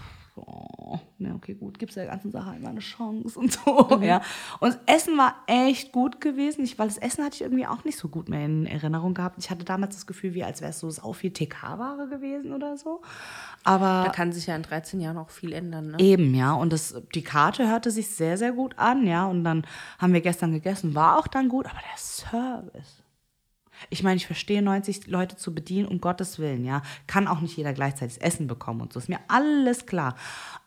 [0.46, 4.22] oh, ne, okay, gut, gibt's der ganzen Sache einmal eine Chance und so, ja.
[4.60, 7.84] Und das Essen war echt gut gewesen, ich, weil das Essen hatte ich irgendwie auch
[7.84, 9.38] nicht so gut mehr in Erinnerung gehabt.
[9.40, 12.78] Ich hatte damals das Gefühl, wie als wäre es so sau viel TK-Ware gewesen oder
[12.78, 13.02] so.
[13.64, 15.92] Aber Da kann sich ja in 13 Jahren auch viel ändern.
[15.92, 16.00] Ne?
[16.00, 16.54] Eben, ja.
[16.54, 19.26] Und das, die Karte hörte sich sehr, sehr gut an, ja.
[19.26, 19.66] Und dann
[19.98, 22.99] haben wir gestern gegessen, war auch dann gut, aber der Service.
[23.90, 26.82] Ich meine, ich verstehe 90 Leute zu bedienen, um Gottes Willen, ja.
[27.08, 29.00] Kann auch nicht jeder gleichzeitig Essen bekommen und so.
[29.00, 30.16] Ist mir alles klar.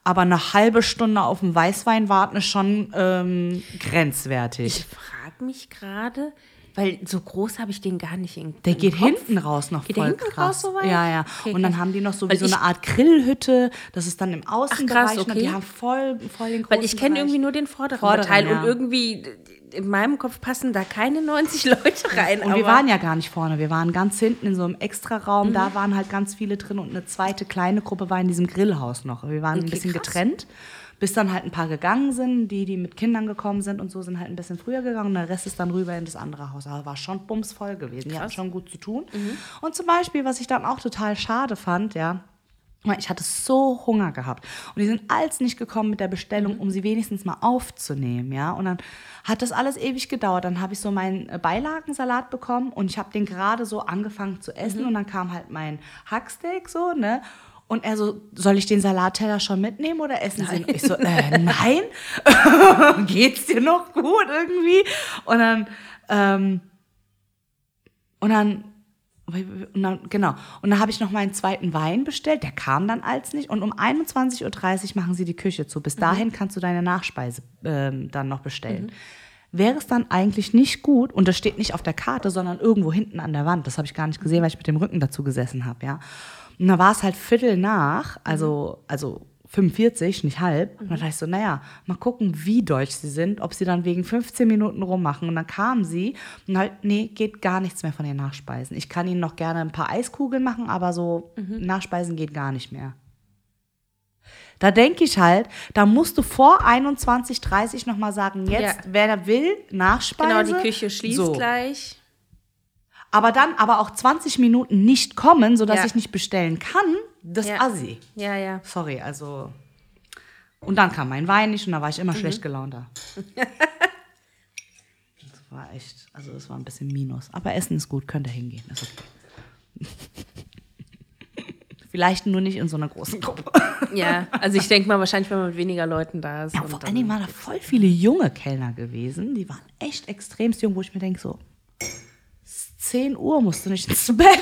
[0.04, 4.66] Aber eine halbe Stunde auf den Weißwein warten ist schon ähm, grenzwertig.
[4.78, 6.32] Ich frage mich gerade,
[6.74, 9.04] weil so groß habe ich den gar nicht in Der geht Kopf.
[9.04, 10.56] hinten raus noch Geht der voll hinten krass.
[10.56, 10.86] raus so weit?
[10.86, 11.24] Ja, ja.
[11.40, 11.80] Okay, und dann krass.
[11.80, 13.70] haben die noch so wie so eine Art Grillhütte.
[13.92, 15.18] Das ist dann im Außenbereich.
[15.18, 15.30] okay.
[15.30, 18.26] und die haben voll, voll den großen Weil ich kenne irgendwie nur den vorderen, Vorderen,
[18.26, 18.60] Teil ja.
[18.60, 19.22] und irgendwie
[19.74, 22.40] in meinem Kopf passen da keine 90 Leute rein.
[22.42, 25.52] Und wir waren ja gar nicht vorne, wir waren ganz hinten in so einem Extraraum,
[25.52, 29.04] da waren halt ganz viele drin und eine zweite kleine Gruppe war in diesem Grillhaus
[29.04, 29.28] noch.
[29.28, 30.02] Wir waren ein Okay, bisschen krass.
[30.02, 30.46] getrennt,
[31.00, 34.02] Bis dann halt ein paar gegangen sind, die, die mit Kindern gekommen sind und so,
[34.02, 35.08] sind halt ein bisschen früher gegangen.
[35.08, 36.68] Und der Rest ist dann rüber in das andere Haus.
[36.68, 38.10] Aber war schon bumsvoll gewesen.
[38.10, 39.06] Die hatten schon gut zu tun.
[39.62, 42.20] Und zum Beispiel, was ich dann auch total schade fand, ja,
[42.98, 44.44] ich hatte so Hunger gehabt.
[44.74, 48.50] Und die sind als nicht gekommen mit der Bestellung, um sie wenigstens mal aufzunehmen, ja.
[48.50, 48.78] Und dann
[49.24, 50.44] hat das alles ewig gedauert.
[50.44, 54.56] Dann habe ich so meinen Beilagensalat bekommen und ich habe den gerade so angefangen zu
[54.56, 54.84] essen.
[54.84, 57.22] Und dann kam halt mein Hacksteak so, ne?
[57.68, 60.56] Und er so, soll ich den Salatteller schon mitnehmen oder essen Sie?
[60.56, 60.66] ihn?
[60.68, 61.82] Ich so, äh, nein.
[63.06, 64.84] Geht's dir noch gut irgendwie?
[65.24, 65.68] Und dann,
[66.08, 66.60] ähm,
[68.20, 68.71] und dann
[70.08, 70.34] genau.
[70.62, 72.42] Und dann habe ich noch meinen zweiten Wein bestellt.
[72.42, 73.50] Der kam dann als nicht.
[73.50, 74.42] Und um 21.30
[74.96, 75.80] Uhr machen sie die Küche zu.
[75.80, 78.92] Bis dahin kannst du deine Nachspeise ähm, dann noch bestellen.
[79.52, 82.90] Wäre es dann eigentlich nicht gut, und das steht nicht auf der Karte, sondern irgendwo
[82.90, 83.66] hinten an der Wand.
[83.66, 86.00] Das habe ich gar nicht gesehen, weil ich mit dem Rücken dazu gesessen habe, ja.
[86.58, 90.80] Und da war es halt Viertel nach, also, also 45, nicht halb.
[90.80, 93.84] Und dann dachte ich so, naja, mal gucken, wie deutsch sie sind, ob sie dann
[93.84, 95.28] wegen 15 Minuten rummachen.
[95.28, 96.14] Und dann kamen sie
[96.48, 98.76] und halt, nee, geht gar nichts mehr von den Nachspeisen.
[98.76, 102.72] Ich kann ihnen noch gerne ein paar Eiskugeln machen, aber so Nachspeisen geht gar nicht
[102.72, 102.94] mehr.
[104.58, 108.84] Da denke ich halt, da musst du vor 21.30 noch mal sagen, jetzt, Ja.
[108.86, 110.44] wer da will, Nachspeise.
[110.44, 111.32] Genau, die Küche schließt So.
[111.32, 112.00] gleich.
[113.10, 115.84] Aber dann aber auch 20 Minuten nicht kommen, sodass Ja.
[115.84, 117.60] ich nicht bestellen kann, das Ja.
[117.60, 117.98] assi.
[118.14, 118.60] Ja, ja.
[118.64, 119.52] Sorry, also.
[120.60, 122.86] Und dann kam mein Wein nicht und da war ich immer schlecht gelaunt da.
[123.34, 123.46] das
[125.50, 127.28] war echt, also das war ein bisschen Minus.
[127.32, 129.02] Aber Essen ist gut, könnt ihr hingehen, ist okay.
[131.90, 133.50] Vielleicht nur nicht in so einer großen Gruppe.
[133.94, 136.54] Ja, also ich denke mal wahrscheinlich, wenn man mit weniger Leuten da ist.
[136.54, 139.34] Ja, vor allen Dingen waren da voll viele junge Kellner gewesen.
[139.34, 141.38] Die waren echt extremst jung, wo ich mir denke, so,
[142.42, 144.40] es ist 10 Uhr musst du nicht ins Bett.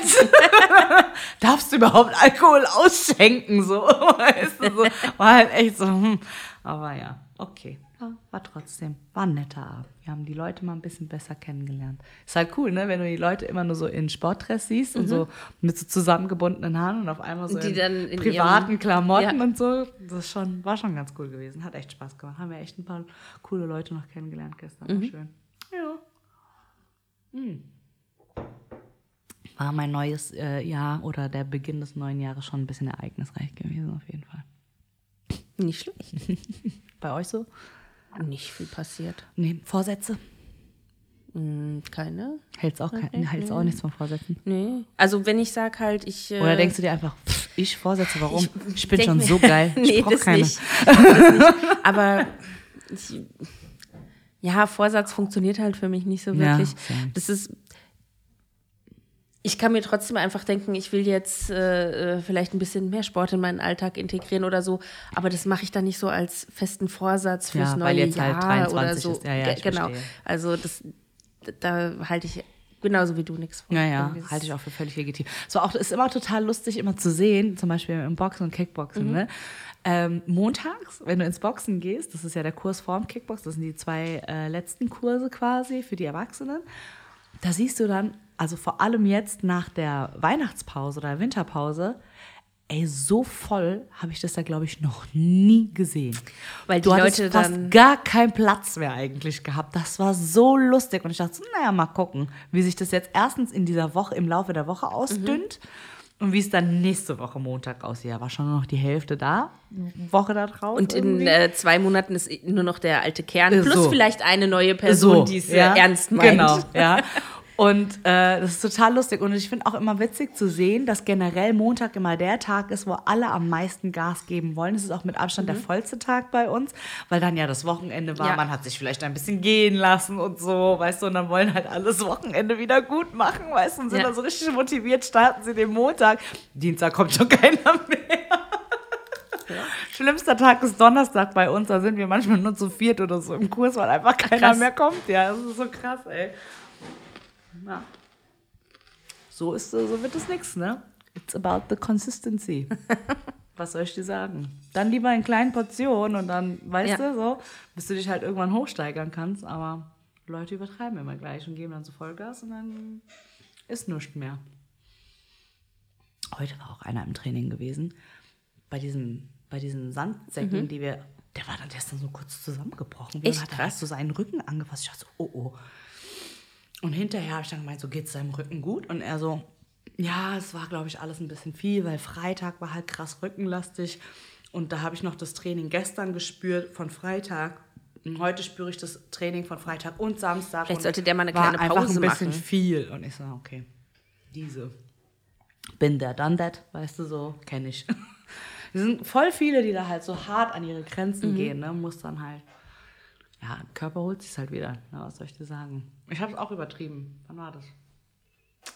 [1.41, 3.63] Darfst du überhaupt Alkohol ausschenken?
[3.63, 4.85] So, weißt du, so.
[5.17, 6.19] War halt echt so, hm.
[6.63, 7.79] Aber ja, okay.
[7.99, 9.85] Ja, war trotzdem, war ein netter Abend.
[10.03, 12.01] Wir haben die Leute mal ein bisschen besser kennengelernt.
[12.25, 15.07] Ist halt cool, ne, wenn du die Leute immer nur so in Sportdress siehst und
[15.07, 15.27] so
[15.61, 17.61] mit so zusammengebundenen Haaren und auf einmal so Mhm.
[17.61, 19.43] Die in, in privaten ihrem- Klamotten Ja.
[19.43, 19.85] und so.
[19.99, 21.63] Das ist schon, war schon ganz cool gewesen.
[21.63, 22.39] Hat echt Spaß gemacht.
[22.39, 23.03] Haben wir echt ein paar
[23.43, 24.87] coole Leute noch kennengelernt gestern.
[24.89, 25.29] War schön.
[25.71, 25.93] Ja.
[27.33, 27.63] Hm.
[29.61, 33.53] War mein neues äh, Jahr oder der Beginn des neuen Jahres schon ein bisschen ereignisreich
[33.53, 34.43] gewesen, auf jeden Fall.
[35.57, 36.41] Nicht schlecht.
[36.99, 37.45] Bei euch so?
[38.27, 39.23] Nicht viel passiert.
[39.35, 40.17] Nee, Vorsätze?
[41.33, 42.39] Hm, keine?
[42.57, 44.35] Hältst auch, kein, hältst auch nichts von Vorsätzen?
[44.45, 44.83] Nee.
[44.97, 46.31] Also wenn ich sag halt, ich.
[46.31, 48.47] Äh, Oder denkst du dir einfach, pff, ich Vorsätze, warum?
[48.75, 49.73] Ich, bin denk schon mir- so geil.
[49.75, 50.39] Ich nee, brauch das keine.
[50.39, 50.59] nicht.
[51.83, 52.25] Aber
[52.91, 53.21] ich,
[54.41, 56.69] ja, Vorsatz funktioniert halt für mich nicht so Ja, wirklich.
[56.87, 57.11] same.
[57.13, 57.51] das ist.
[59.43, 63.01] Ich kann mir trotzdem einfach denken, ich will jetzt äh, äh, vielleicht ein bisschen mehr
[63.01, 64.79] Sport in meinen Alltag integrieren oder so,
[65.15, 68.17] aber das mache ich dann nicht so als festen Vorsatz fürs Ja, neue weil jetzt
[68.17, 69.11] Jahr halt oder 23 so.
[69.13, 69.23] ist.
[69.23, 69.87] Ja, ja, ich genau.
[69.89, 70.03] verstehe.
[70.25, 70.83] Also das,
[71.59, 72.43] da halte ich
[72.81, 73.75] genauso wie du nichts von.
[73.75, 75.25] Ja, ja, halte ich auch für völlig legitim.
[75.47, 79.07] So auch ist immer total lustig, immer zu sehen, zum Beispiel im Boxen und Kickboxen.
[79.07, 79.13] Mhm.
[79.13, 79.27] Ne?
[79.83, 83.55] Ähm, montags, wenn du ins Boxen gehst, das ist ja der Kurs vorm Kickbox, das
[83.55, 86.61] sind die zwei äh, letzten Kurse quasi für die Erwachsenen.
[87.41, 91.95] Da siehst du dann, also vor allem jetzt nach der Weihnachtspause oder Winterpause,
[92.69, 96.17] ey, so voll habe ich das da, glaube ich, noch nie gesehen.
[96.65, 99.75] Weil die du hattest Leute fast dann- gar keinen Platz mehr eigentlich gehabt.
[99.75, 101.05] Das war so lustig.
[101.05, 104.15] Und ich dachte, so, naja, mal gucken, wie sich das jetzt erstens in dieser Woche,
[104.15, 105.59] im Laufe der Woche ausdünnt
[106.19, 108.11] und wie es dann nächste Woche Montag aussieht.
[108.11, 109.51] Da war schon noch die Hälfte da,
[110.09, 110.77] Woche da drauf.
[110.77, 111.27] Und in irgendwie.
[111.27, 113.89] äh, zwei Monaten ist nur noch der alte Kern, Äh, plus so.
[113.89, 116.31] vielleicht eine neue Person, die es äh, ernst meint.
[116.31, 116.97] Genau, ja.
[117.61, 119.21] Und äh, das ist total lustig.
[119.21, 122.87] Und ich finde auch immer witzig zu sehen, dass generell Montag immer der Tag ist,
[122.87, 124.73] wo alle am meisten Gas geben wollen.
[124.73, 126.73] Es ist auch mit Abstand der vollste Tag bei uns,
[127.09, 128.29] weil dann ja das Wochenende war.
[128.29, 128.35] Ja.
[128.35, 131.05] Man hat sich vielleicht ein bisschen gehen lassen und so, weißt du.
[131.05, 133.83] Und dann wollen halt alles Wochenende wieder gut machen, weißt du.
[133.83, 134.05] Und sind Ja.
[134.05, 136.17] dann so richtig motiviert, starten sie den Montag.
[136.55, 138.39] Dienstag kommt schon keiner mehr.
[139.91, 141.67] Schlimmster Tag ist Donnerstag bei uns.
[141.67, 144.57] Da sind wir manchmal nur zu viert oder so im Kurs, weil einfach keiner krass.
[144.57, 145.07] mehr kommt.
[145.07, 146.31] Ja, das ist so krass, ey.
[147.65, 147.83] Ja.
[149.29, 150.81] So, ist, so wird es nichts, ne?
[151.15, 152.67] It's about the consistency.
[153.57, 154.59] Was soll ich dir sagen?
[154.73, 157.09] Dann lieber in kleinen Portionen und dann, weißt Ja.
[157.11, 157.41] du, so,
[157.75, 159.43] bis du dich halt irgendwann hochsteigern kannst.
[159.43, 159.91] Aber
[160.27, 163.01] Leute übertreiben immer gleich und geben dann so Vollgas und dann
[163.67, 164.39] ist nichts mehr.
[166.37, 167.93] Heute war auch einer im Training gewesen.
[168.69, 171.03] Bei diesen, bei diesen Sandsäcken, die wir.
[171.35, 173.23] Der war dann gestern so kurz zusammengebrochen.
[173.23, 173.59] Echt und hat krass.
[173.59, 174.83] halt so seinen Rücken angefasst.
[174.83, 175.57] Ich dachte so, oh oh.
[176.81, 178.89] Und hinterher habe ich dann gemeint, so geht's seinem Rücken gut?
[178.89, 179.41] Und er so,
[179.97, 183.99] ja, es war, glaube ich, alles ein bisschen viel, weil Freitag war halt krass rückenlastig.
[184.51, 187.61] Und da habe ich noch das Training gestern gespürt von Freitag.
[188.03, 190.65] Und heute spüre ich das Training von Freitag und Samstag.
[190.65, 192.41] Vielleicht und sollte der mal eine kleine einfach Pause ein bisschen machen.
[192.41, 192.89] viel.
[192.89, 193.63] Und ich so, okay,
[194.33, 194.71] diese.
[195.77, 197.85] Bin there, done that, weißt du so, kenne ich.
[198.73, 200.85] Es sind voll viele, die da halt so hart an ihre Mhm.
[200.85, 201.73] Grenzen gehen, ne?
[201.73, 202.41] Muss dann halt,
[203.41, 204.73] ja, Körper holt sich halt wieder.
[204.91, 204.99] Ne?
[204.99, 205.91] Was soll ich dir sagen?
[206.09, 207.19] Ich habe es auch übertrieben.
[207.27, 207.63] Wann war das?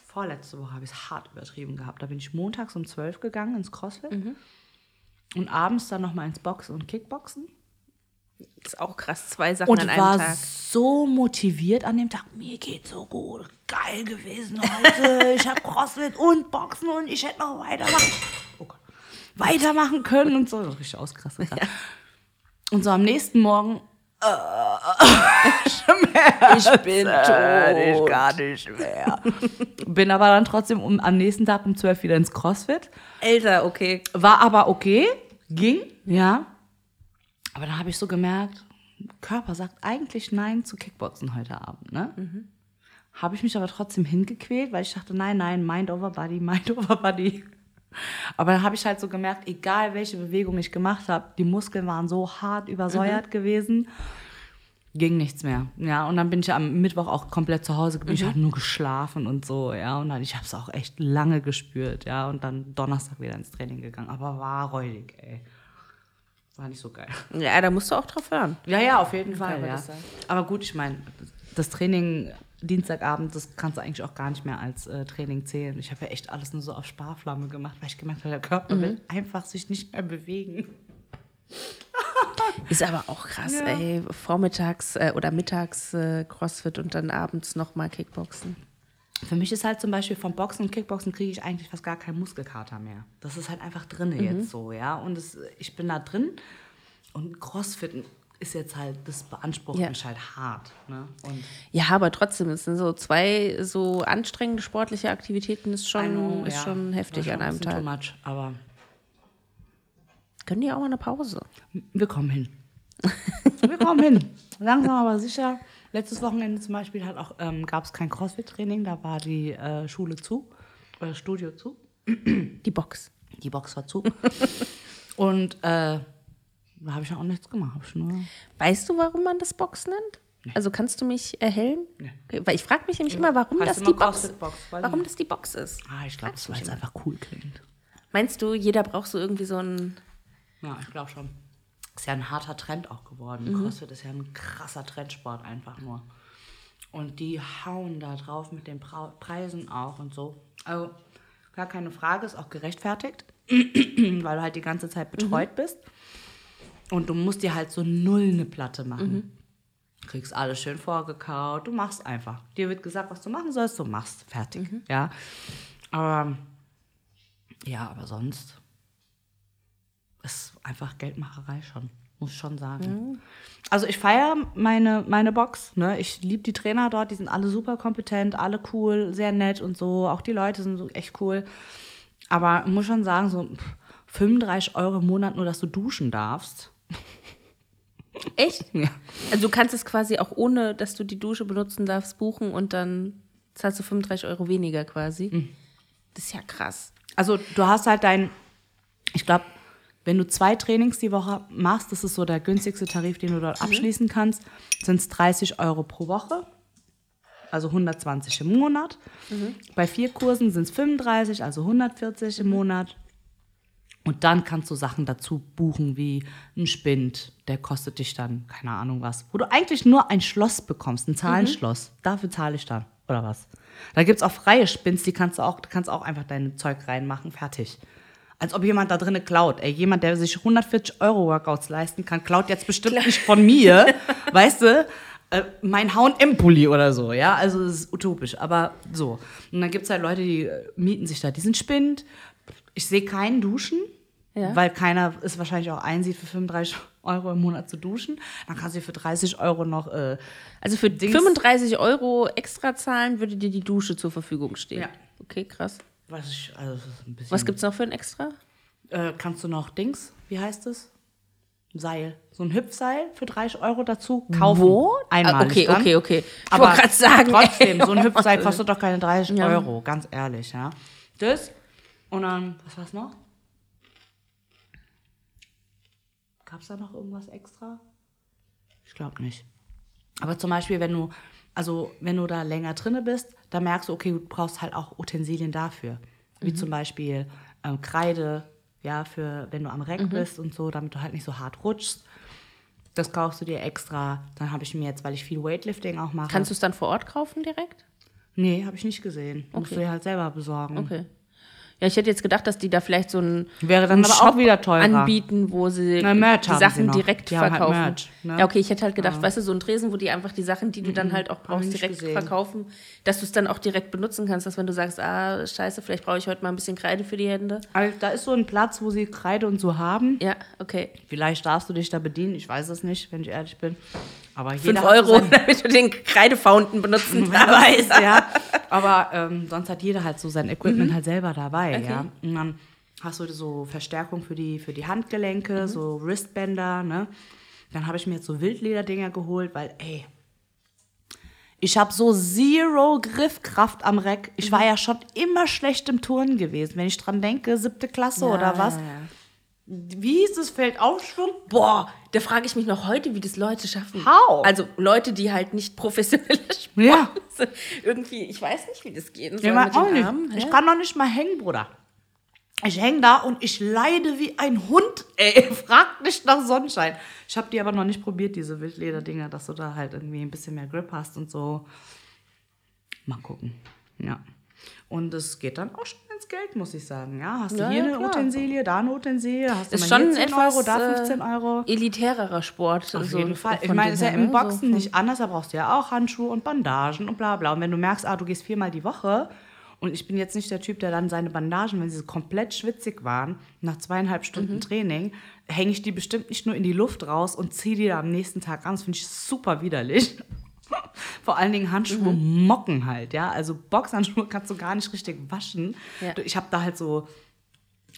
[0.06, 2.02] Vorletzte Woche habe ich es hart übertrieben gehabt.
[2.02, 4.36] Da bin ich montags um 12 gegangen ins CrossFit Mhm.
[5.36, 7.48] und abends dann nochmal ins Boxen und Kickboxen.
[8.64, 10.36] Das ist auch krass, zwei Sachen Und an einem war Tag.
[10.36, 12.26] so motiviert an dem Tag.
[12.36, 13.48] Mir geht so gut.
[13.68, 15.34] Geil gewesen heute.
[15.36, 18.12] ich habe CrossFit und Boxen und ich hätte noch weitermachen,
[18.60, 18.80] oh Gott,
[19.36, 20.60] weitermachen können und so.
[20.62, 21.50] Richtig ausgerastet.
[21.50, 21.68] grad.
[22.72, 23.80] Und so am nächsten Morgen.
[26.58, 28.10] Ich bin tot.
[28.10, 29.22] gar nicht mehr.
[29.88, 32.90] Bin aber dann trotzdem um, am nächsten Tag um 12 wieder ins CrossFit.
[33.22, 34.02] Älter, okay.
[34.14, 35.08] War aber okay,
[35.50, 36.46] ging, ja.
[37.54, 38.66] Aber dann habe ich so gemerkt,
[39.22, 42.14] Körper sagt eigentlich Nein zu Kickboxen heute Abend, ne?
[43.14, 46.70] Habe ich mich aber trotzdem hingequält, weil ich dachte, nein, nein, Mind over Body, Mind
[46.72, 47.44] over Body.
[48.38, 51.88] Aber dann habe ich halt so gemerkt, egal welche Bewegung ich gemacht habe, die Muskeln
[51.88, 53.88] waren so hart übersäuert gewesen,
[54.94, 55.68] ging nichts mehr.
[55.78, 58.22] Ja, und dann bin ich am Mittwoch auch komplett zu Hause geblieben.
[58.22, 60.00] Ich habe nur geschlafen und so, ja.
[60.00, 62.30] Und dann, ich habe es auch echt lange gespürt, ja.
[62.30, 64.10] Und dann Donnerstag wieder ins Training gegangen.
[64.10, 65.42] Aber war räudig, ey.
[66.56, 67.08] War nicht so geil.
[67.38, 68.56] Ja, da musst du auch drauf hören.
[68.66, 69.82] Ja, ja, auf jeden Fall, ja.
[70.30, 70.96] Aber gut, ich meine,
[71.54, 72.32] das Training
[72.66, 75.78] Dienstagabend, das kannst du eigentlich auch gar nicht mehr als äh, Training zählen.
[75.80, 78.42] Ich habe ja echt alles nur so auf Sparflamme gemacht, weil ich gemerkt habe, der
[78.42, 80.68] Körper will einfach sich nicht mehr bewegen.
[82.70, 84.02] Ist aber auch krass, ey.
[84.10, 88.56] Vormittags äh, oder mittags äh, Crossfit und dann abends nochmal Kickboxen.
[89.24, 91.98] Für mich ist halt zum Beispiel vom Boxen und Kickboxen kriege ich eigentlich fast gar
[91.98, 93.06] keinen Muskelkater mehr.
[93.22, 94.96] Das ist halt einfach drin jetzt so, ja.
[94.96, 96.32] Und es, ich bin da drin
[97.14, 98.06] und Crossfit
[98.48, 99.90] ist jetzt halt, das beansprucht Ja.
[99.90, 100.72] mich halt hart.
[100.88, 101.08] Ne?
[101.72, 106.56] Ja, aber trotzdem, es sind so zwei so anstrengende sportliche Aktivitäten, ist schon, know, ist
[106.56, 107.84] ja, schon heftig an schon ein einem bisschen Tag.
[107.84, 108.54] Too much, aber
[110.46, 111.40] Können die auch mal eine Pause?
[111.94, 112.50] Wir kommen hin.
[113.62, 114.30] Wir kommen hin.
[114.60, 115.60] Langsam aber sicher.
[115.92, 119.88] Letztes Wochenende zum Beispiel hat auch, ähm, gab es kein Crossfit-Training, da war die äh,
[119.88, 120.50] Schule zu,
[121.00, 121.78] äh, Studio zu,
[122.08, 123.12] Die Box.
[123.42, 124.04] die Box war zu.
[125.18, 126.00] Und äh,
[126.78, 127.80] da habe ich auch nichts gemacht.
[128.58, 130.54] Weißt du, warum man das Box nennt?
[130.54, 131.88] Also kannst du mich erhellen?
[131.98, 132.14] Nee.
[132.26, 135.16] Okay, weil ich frage mich nämlich immer, warum Heißt das die Box, weiß warum das
[135.16, 135.82] die Box ist.
[135.90, 137.62] ah, ich glaube, weil es einfach cool klingt.
[138.12, 139.98] Meinst du, jeder braucht so irgendwie so ein
[140.62, 141.30] Ja, ich glaube schon.
[141.96, 143.52] Ist ja ein harter Trend auch geworden.
[143.52, 143.64] Mhm.
[143.64, 146.04] CrossFit ist ja ein krasser Trendsport einfach nur.
[146.92, 150.40] Und die hauen da drauf mit den Pra Preisen auch und so.
[150.64, 150.92] Also
[151.54, 155.56] gar keine Frage, ist auch gerechtfertigt, weil du halt die ganze Zeit betreut Mhm.
[155.56, 155.78] bist.
[156.92, 159.14] Und du musst dir halt so null eine Platte machen.
[159.14, 159.32] Mhm.
[160.08, 162.44] Kriegst alles schön vorgekaut, du machst einfach.
[162.58, 164.26] Dir wird gesagt, was du machen sollst, du machst.
[164.30, 164.72] Fertig.
[164.72, 164.84] Mhm.
[164.88, 165.10] Ja.
[165.92, 166.38] Aber
[167.66, 168.62] ja, aber sonst
[170.24, 173.20] ist einfach Geldmacherei schon, muss ich schon sagen.
[173.70, 176.00] Also ich feiere meine, meine Box, ne?
[176.00, 179.78] Ich liebe die Trainer dort, die sind alle super kompetent, alle cool, sehr nett und
[179.78, 180.08] so.
[180.08, 181.46] Auch die Leute sind so echt cool.
[182.30, 183.76] Aber ich muss schon sagen, so pff,
[184.08, 186.72] 35 Euro im Monat nur, dass du duschen darfst.
[188.36, 188.74] Echt?
[188.74, 188.90] Ja.
[189.32, 192.74] Also du kannst es quasi auch ohne, dass du die Dusche benutzen darfst, buchen und
[192.74, 193.22] dann
[193.54, 195.30] zahlst du 35 Euro weniger quasi.
[195.32, 195.50] Mhm.
[196.14, 196.94] Das ist ja krass.
[197.16, 198.30] Also du hast halt dein,
[199.14, 199.46] ich glaube,
[200.06, 203.40] wenn du zwei Trainings die Woche machst, das ist so der günstigste Tarif, den du
[203.40, 204.44] dort abschließen kannst,
[204.84, 206.46] sind es 30 Euro pro Woche,
[207.52, 209.00] also 120 im Monat.
[209.74, 212.96] Bei vier Kursen sind es 35, also 140 im Monat.
[214.06, 216.24] Und dann kannst du Sachen dazu buchen, wie
[216.56, 220.62] ein Spind, der kostet dich dann, keine Ahnung was, wo du eigentlich nur ein Schloss
[220.62, 221.92] bekommst, ein Zahlenschloss.
[222.04, 223.48] Dafür zahle ich dann, oder was?
[223.96, 226.88] Da gibt es auch freie Spins, die kannst du auch, kannst auch einfach dein Zeug
[226.88, 227.80] reinmachen, fertig.
[228.38, 229.60] Als ob jemand da drinnen klaut.
[229.60, 233.96] Ey, jemand, der sich 140 Euro Workouts leisten kann, klaut jetzt bestimmt nicht von mir,
[234.34, 234.88] weißt du?
[235.32, 237.34] Äh, mein H&M-Pulli oder so, ja?
[237.34, 239.20] Also das ist utopisch, aber so.
[239.52, 242.06] Und dann gibt es halt Leute, die äh, mieten sich da diesen Spind.
[242.74, 243.80] Ich sehe keinen duschen,
[244.34, 244.56] Ja.
[244.56, 248.20] weil keiner es wahrscheinlich auch einsieht, für 35 Euro im Monat zu duschen.
[248.48, 250.18] Dann kannst du dir für 30 Euro noch äh,
[250.62, 254.82] Also für Dings- 35 Euro extra zahlen würde dir die Dusche zur Verfügung stehen.
[254.82, 254.90] Ja.
[255.22, 255.78] Okay, krass.
[256.08, 256.82] was ich, also.
[257.30, 258.30] Was gibt's noch für ein extra?
[258.90, 260.90] Äh, kannst du noch Dings, wie heißt es?
[261.78, 262.16] Seil.
[262.32, 264.88] So ein Hüpfseil für 30 Euro dazu kaufen.
[265.10, 265.82] Einmalig Ah, okay, dann.
[265.82, 266.24] okay, okay.
[266.46, 267.32] Ich Aber wollte gerade sagen.
[267.32, 268.04] trotzdem, so ein ey.
[268.06, 269.48] Hüpfseil kostet doch keine 30 Ja.
[269.50, 270.70] Euro, ganz ehrlich, ja.
[271.18, 271.52] Das
[272.10, 273.16] und dann, was war's noch?
[276.46, 277.80] Gab es da noch irgendwas extra?
[278.86, 279.46] Ich glaube nicht.
[280.22, 281.10] Aber zum Beispiel, wenn du,
[281.54, 284.98] also wenn du da länger drinne bist, dann merkst du, okay, du brauchst halt auch
[284.98, 286.00] Utensilien dafür.
[286.42, 287.26] Wie zum Beispiel
[287.64, 288.48] ähm, Kreide,
[288.84, 291.64] ja, für wenn du am Reck bist und so, damit du halt nicht so hart
[291.64, 292.04] rutschst.
[292.94, 294.24] Das kaufst du dir extra.
[294.36, 296.30] Dann habe ich mir jetzt, weil ich viel Weightlifting auch mache.
[296.32, 297.86] Kannst du es dann vor Ort kaufen direkt?
[298.36, 299.46] nee, habe ich nicht gesehen.
[299.54, 300.78] Musst du dir halt selber besorgen.
[300.78, 301.06] Okay.
[301.82, 304.30] Ja, ich hätte jetzt gedacht, dass die da vielleicht so einen, Wäre dann einen aber
[304.32, 304.82] auch wieder teurer.
[304.84, 306.96] anbieten, wo sie Na, Merch die haben Sachen sie noch.
[306.96, 307.80] direkt Die haben halt verkaufen.
[307.82, 308.38] Merch, ne?
[308.40, 310.42] Ja, okay, ich hätte halt gedacht, weißt du, so ein Tresen, wo die einfach die
[310.44, 312.14] Sachen, die du dann halt auch brauchst, nicht direkt gesehen.
[312.14, 312.66] verkaufen,
[313.04, 316.06] dass du es dann auch direkt benutzen kannst, dass wenn du sagst, ah, scheiße, vielleicht
[316.06, 317.60] brauche ich heute mal ein bisschen Kreide für die Hände.
[317.74, 320.18] Also, da ist so ein Platz, wo sie Kreide und so haben.
[320.22, 320.92] Ja, okay.
[321.10, 322.36] Vielleicht darfst du dich da bedienen.
[322.36, 323.76] Ich weiß es nicht, wenn ich ehrlich bin.
[324.36, 327.90] Aber jeder hat so Euro, sein- damit du den Kreidefountain benutzen Wer darfst.
[327.90, 328.28] weiß, ja.
[328.70, 330.94] Aber ähm, sonst hat jeder halt so sein Equipment Mhm.
[330.94, 332.06] halt selber dabei, ja.
[332.22, 332.60] Und dann
[333.02, 335.68] hast du so Verstärkung für die, für die Handgelenke, Mhm.
[335.68, 337.08] so Wristbänder, ne.
[337.72, 340.06] Dann habe ich mir jetzt so Wildlederdinger geholt, weil, ey,
[341.60, 344.32] ich habe so zero Griffkraft am Reck.
[344.36, 344.56] Ich Mhm.
[344.56, 346.74] war ja schon immer schlecht im Turnen gewesen.
[346.76, 348.78] Wenn ich dran denke, siebte Klasse oder was.
[349.68, 351.30] Wie hieß das Feld Aufschwung?
[351.50, 354.06] Boah, da frage ich mich noch heute, wie das Leute schaffen.
[354.06, 354.46] How?
[354.46, 357.10] Also Leute, die halt nicht professionelle Sportler Ja.
[357.30, 357.50] sind.
[357.84, 359.42] Irgendwie, ich weiß nicht, wie das geht.
[359.42, 360.06] Ja, mit auch nicht.
[360.06, 360.32] Armen?
[360.38, 361.68] Ich kann noch nicht mal hängen, Bruder.
[362.64, 365.44] Ich hänge da und ich leide wie ein Hund, ey.
[365.66, 366.96] Fragt nicht nach Sonnenschein.
[367.28, 370.32] Ich habe die aber noch nicht probiert, diese Wildlederdinger, dass du da halt irgendwie ein
[370.32, 371.66] bisschen mehr Grip hast und so.
[373.08, 373.56] Mal gucken.
[373.98, 374.24] Ja.
[374.90, 376.00] Und es geht dann auch schon
[376.30, 377.20] Geld, muss ich sagen.
[377.20, 378.10] Ja, hast du Ja, hier ja, eine klar.
[378.10, 380.96] Utensilie, da eine Utensilie, hast du ist mal hier schon 10 etwas Euro, da äh,
[380.98, 381.64] 15 Euro.
[381.68, 382.96] elitärerer Sport.
[382.96, 383.60] Auf so jeden Fall.
[383.62, 384.32] Ich meine, ist ja im ne?
[384.32, 387.54] Boxen So nicht anders, da brauchst du ja auch Handschuhe und Bandagen und bla bla.
[387.54, 389.30] Und wenn du merkst, ah, du gehst viermal die Woche
[389.80, 392.54] und ich bin jetzt nicht der Typ, der dann seine Bandagen, wenn sie so komplett
[392.54, 394.26] schwitzig waren, nach zweieinhalb Mhm.
[394.26, 395.12] Stunden Training,
[395.48, 398.10] hänge ich die bestimmt nicht nur in die Luft raus und ziehe die da am
[398.10, 398.74] nächsten Tag an.
[398.74, 400.18] Das finde ich super widerlich.
[401.24, 402.46] Vor allen Dingen Handschuhe Mhm.
[402.48, 403.30] mocken halt, ja.
[403.32, 405.76] Also Boxhandschuhe kannst du gar nicht richtig waschen.
[406.02, 406.14] Ja.
[406.24, 407.08] Ich habe da halt so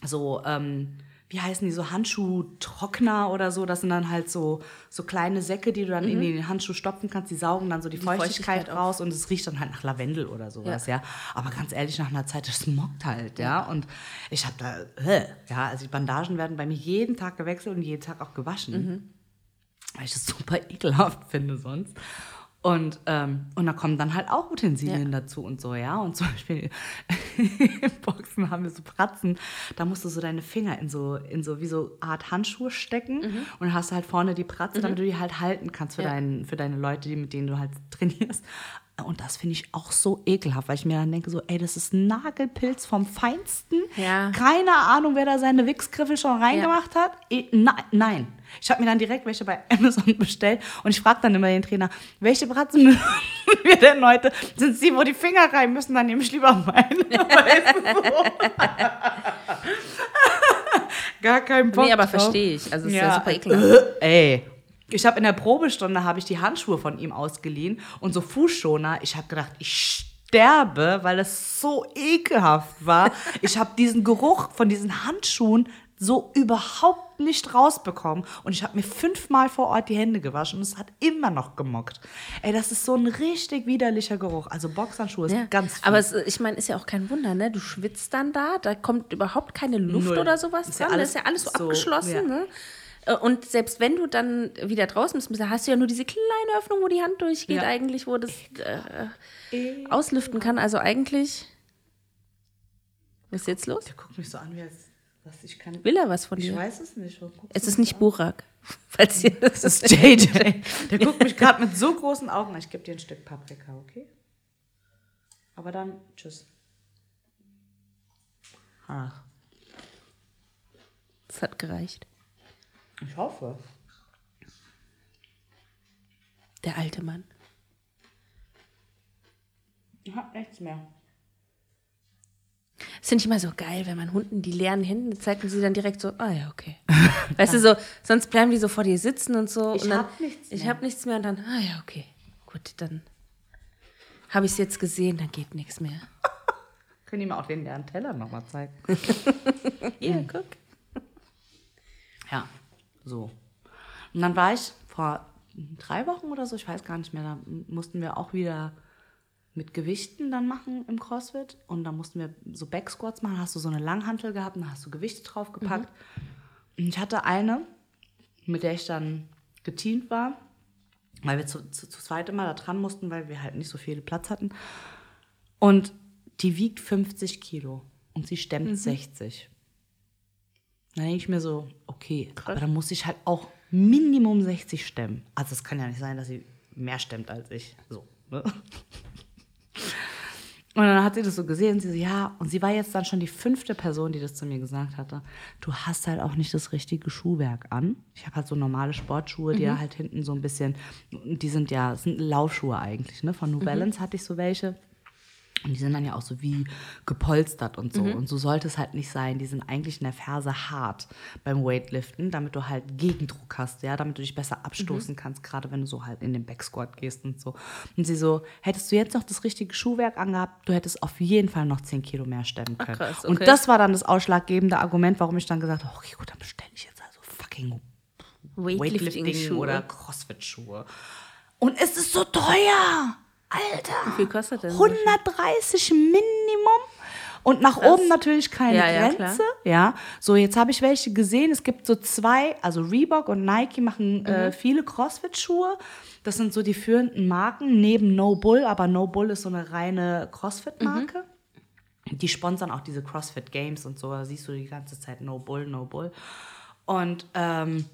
[0.03, 0.93] so, ähm,
[1.29, 3.65] wie heißen die, so Handschuhtrockner oder so.
[3.65, 7.09] Das sind dann halt so, so kleine Säcke, die du dann in den Handschuh stopfen
[7.09, 7.31] kannst.
[7.31, 8.77] Die saugen dann so die, Feuchtigkeit, Feuchtigkeit auf.
[8.77, 11.01] raus und es riecht dann halt nach Lavendel oder sowas, ja.
[11.33, 13.61] Aber ganz ehrlich, nach einer Zeit, das smockt halt, ja.
[13.65, 13.87] Und
[14.29, 17.81] ich habe da, äh, ja, also die Bandagen werden bei mir jeden Tag gewechselt und
[17.81, 19.13] jeden Tag auch gewaschen.
[19.95, 21.97] Weil ich das super ekelhaft finde sonst.
[22.63, 25.97] Und, ähm, und da kommen dann halt auch Utensilien dazu und so, ja.
[25.97, 26.69] Und zum Beispiel
[27.37, 29.37] im Boxen haben wir so Pratzen,
[29.75, 33.21] da musst du so deine Finger in so, in so wie so Art Handschuhe stecken
[33.21, 36.01] und dann hast du halt vorne die Pratze, damit du die halt halten kannst für,
[36.01, 36.09] Ja.
[36.09, 38.43] deinen, für deine Leute, die, mit denen du halt trainierst.
[39.05, 41.77] Und das finde ich auch so ekelhaft, weil ich mir dann denke, so, ey, das
[41.77, 43.83] ist ein Nagelpilz vom Feinsten.
[43.95, 44.31] Ja.
[44.31, 47.11] Keine Ahnung, wer da seine Wichsgriffel schon reingemacht hat.
[47.29, 48.25] Ich, na, nein.
[48.61, 51.61] Ich habe mir dann direkt welche bei Amazon bestellt und ich frage dann immer den
[51.61, 52.99] Trainer, welche Bratzen müssen
[53.63, 54.31] wir denn heute?
[54.55, 56.99] Sind sie, wo die Finger rein müssen, dann nehme ich lieber meine.
[57.09, 58.23] Weißt du so?
[61.21, 62.71] Gar keinen Bock Nee, aber verstehe ich.
[62.71, 63.85] Also es ist ja, super ekelhaft.
[64.01, 64.43] Ey.
[64.89, 68.99] Ich habe in der Probestunde habe ich die Handschuhe von ihm ausgeliehen und so Fußschoner.
[69.01, 73.11] Ich habe gedacht, ich sterbe, weil es so ekelhaft war.
[73.41, 78.83] Ich habe diesen Geruch von diesen Handschuhen so überhaupt nicht rausbekommen und ich habe mir
[78.83, 81.99] fünfmal vor Ort die Hände gewaschen und es hat immer noch gemockt.
[82.43, 84.45] Ey, das ist so ein richtig widerlicher Geruch.
[84.47, 85.45] Also Boxhandschuhe ist Ja.
[85.45, 85.83] ganz fies.
[85.83, 87.49] Aber es, ich meine, ist ja auch kein Wunder, ne?
[87.49, 90.19] Du schwitzt dann da, da kommt überhaupt keine Luft Null.
[90.19, 90.99] oder sowas Ist ja dran.
[90.99, 92.21] alles das ist ja alles so, so, abgeschlossen, ja.
[92.21, 92.47] ne?
[93.07, 96.59] Äh, Und selbst wenn du dann wieder draußen bist, hast du ja nur diese kleine
[96.59, 97.63] Öffnung, wo die Hand durchgeht, Ja.
[97.63, 98.31] eigentlich, wo das
[99.51, 100.59] äh, auslüften kann.
[100.59, 101.47] Also eigentlich.
[103.31, 103.85] Was ist jetzt los?
[103.85, 104.73] Der guckt mich so an, wie als
[105.27, 105.83] was ich kann.
[105.83, 106.55] Will er was von Ich dir?
[106.55, 107.21] weiß es nicht.
[107.53, 108.43] Es ist nicht Burak.
[108.89, 110.61] Falls ihr das ist JJ.
[110.91, 112.59] Der guckt mich gerade mit so großen Augen an.
[112.59, 114.07] Ich gebe dir ein Stück Paprika, okay?
[115.55, 116.47] Aber dann, tschüss.
[118.87, 119.21] Ach,
[121.27, 122.07] Das hat gereicht.
[123.01, 123.57] ich hoffe.
[126.63, 127.23] Der alte Mann.
[130.03, 130.87] Ich hab nichts mehr.
[132.99, 135.61] Das finde ich immer so geil, wenn man Hunden die leeren Hände zeigt und sie
[135.61, 136.75] dann direkt so, ah ja, okay.
[137.37, 139.73] Weißt du, so, sonst bleiben die so vor dir sitzen und so.
[139.75, 140.69] Ich und dann, hab nichts Ich mehr.
[140.73, 142.05] habe nichts mehr und dann, ah ja, okay.
[142.45, 143.01] Gut, dann
[144.29, 145.99] habe ich es jetzt gesehen, dann geht nichts mehr.
[147.05, 148.73] Können die mir auch den leeren Teller nochmal zeigen?
[149.99, 150.45] Hier, guck.
[152.31, 152.47] Ja,
[153.05, 153.31] so.
[154.13, 155.25] Und dann war ich vor
[155.79, 158.73] drei Wochen oder so, ich weiß gar nicht mehr, da mussten wir auch wieder
[159.57, 161.57] mit Gewichten dann machen im CrossFit.
[161.65, 163.39] Und da mussten wir so Backsquats machen.
[163.39, 165.89] Hast du so eine Langhantel gehabt und da hast du Gewichte draufgepackt.
[166.77, 167.65] Und ich hatte eine,
[168.45, 169.27] mit der ich dann
[169.63, 170.37] geteamt war,
[171.23, 173.79] weil wir zu, zu, zu zweit immer da dran mussten, weil wir halt nicht so
[173.79, 174.49] viel Platz hatten.
[175.57, 175.91] Und
[176.41, 177.83] die wiegt 50 Kilo
[178.13, 179.49] und sie stemmt 60.
[180.95, 185.25] Dann denke ich mir so, okay, aber dann muss ich halt auch Minimum 60 stemmen.
[185.33, 186.45] Also es kann ja nicht sein, dass sie
[186.75, 187.75] mehr stemmt als ich.
[187.89, 188.07] So.
[188.29, 188.43] Ne?
[190.77, 193.03] Und dann hat sie das so gesehen, sie so, ja, und sie war jetzt dann
[193.03, 195.23] schon die fünfte Person, die das zu mir gesagt hatte.
[195.59, 197.95] Du hast halt auch nicht das richtige Schuhwerk an.
[198.13, 200.75] Ich habe halt so normale Sportschuhe, die ja halt hinten so ein bisschen,
[201.11, 203.33] die sind ja, sind Laufschuhe eigentlich, ne?
[203.33, 204.75] Von New Balance hatte ich so welche.
[205.67, 206.65] Und die sind dann ja auch so wie
[207.05, 208.03] gepolstert und so.
[208.03, 209.37] Und so sollte es halt nicht sein.
[209.37, 211.07] Die sind eigentlich in der Ferse hart
[211.43, 215.69] beim Weightliften, damit du halt Gegendruck hast, ja, damit du dich besser abstoßen kannst, gerade
[215.71, 217.53] wenn du so halt in den Backsquat gehst und so.
[217.97, 221.49] Und sie so, hättest du jetzt noch das richtige Schuhwerk angehabt, du hättest auf jeden
[221.49, 222.97] Fall noch 10 Kilo mehr stemmen können.
[222.97, 223.27] krass, okay.
[223.27, 226.39] Und das war dann das ausschlaggebende Argument, warum ich dann gesagt habe, okay, gut, dann
[226.39, 227.81] bestelle ich jetzt also fucking
[228.55, 229.57] Weightlifting Weightlifting-Schuhe.
[229.57, 230.85] oder Crossfit-Schuhe.
[231.59, 233.17] Und es ist so teuer.
[233.49, 233.93] Alter.
[234.05, 234.67] Wie viel kostet Schuh?
[234.69, 236.81] 130 Minimum.
[237.43, 239.41] Und nach oben natürlich keine Ja, ja, Grenze.
[239.63, 241.49] Ja, so jetzt habe ich welche gesehen.
[241.51, 244.25] Es gibt so zwei, also Reebok und Nike machen Mhm.
[244.25, 245.77] äh, viele Crossfit-Schuhe.
[246.23, 249.71] Das sind so die führenden Marken neben No Bull, aber No Bull ist so eine
[249.71, 251.19] reine Crossfit-Marke.
[252.11, 252.17] Mhm.
[252.17, 254.11] Die sponsern auch diese CrossFit Games und so.
[254.11, 256.11] Da siehst du die ganze Zeit No Bull, No Bull.
[256.85, 257.85] Und ähm,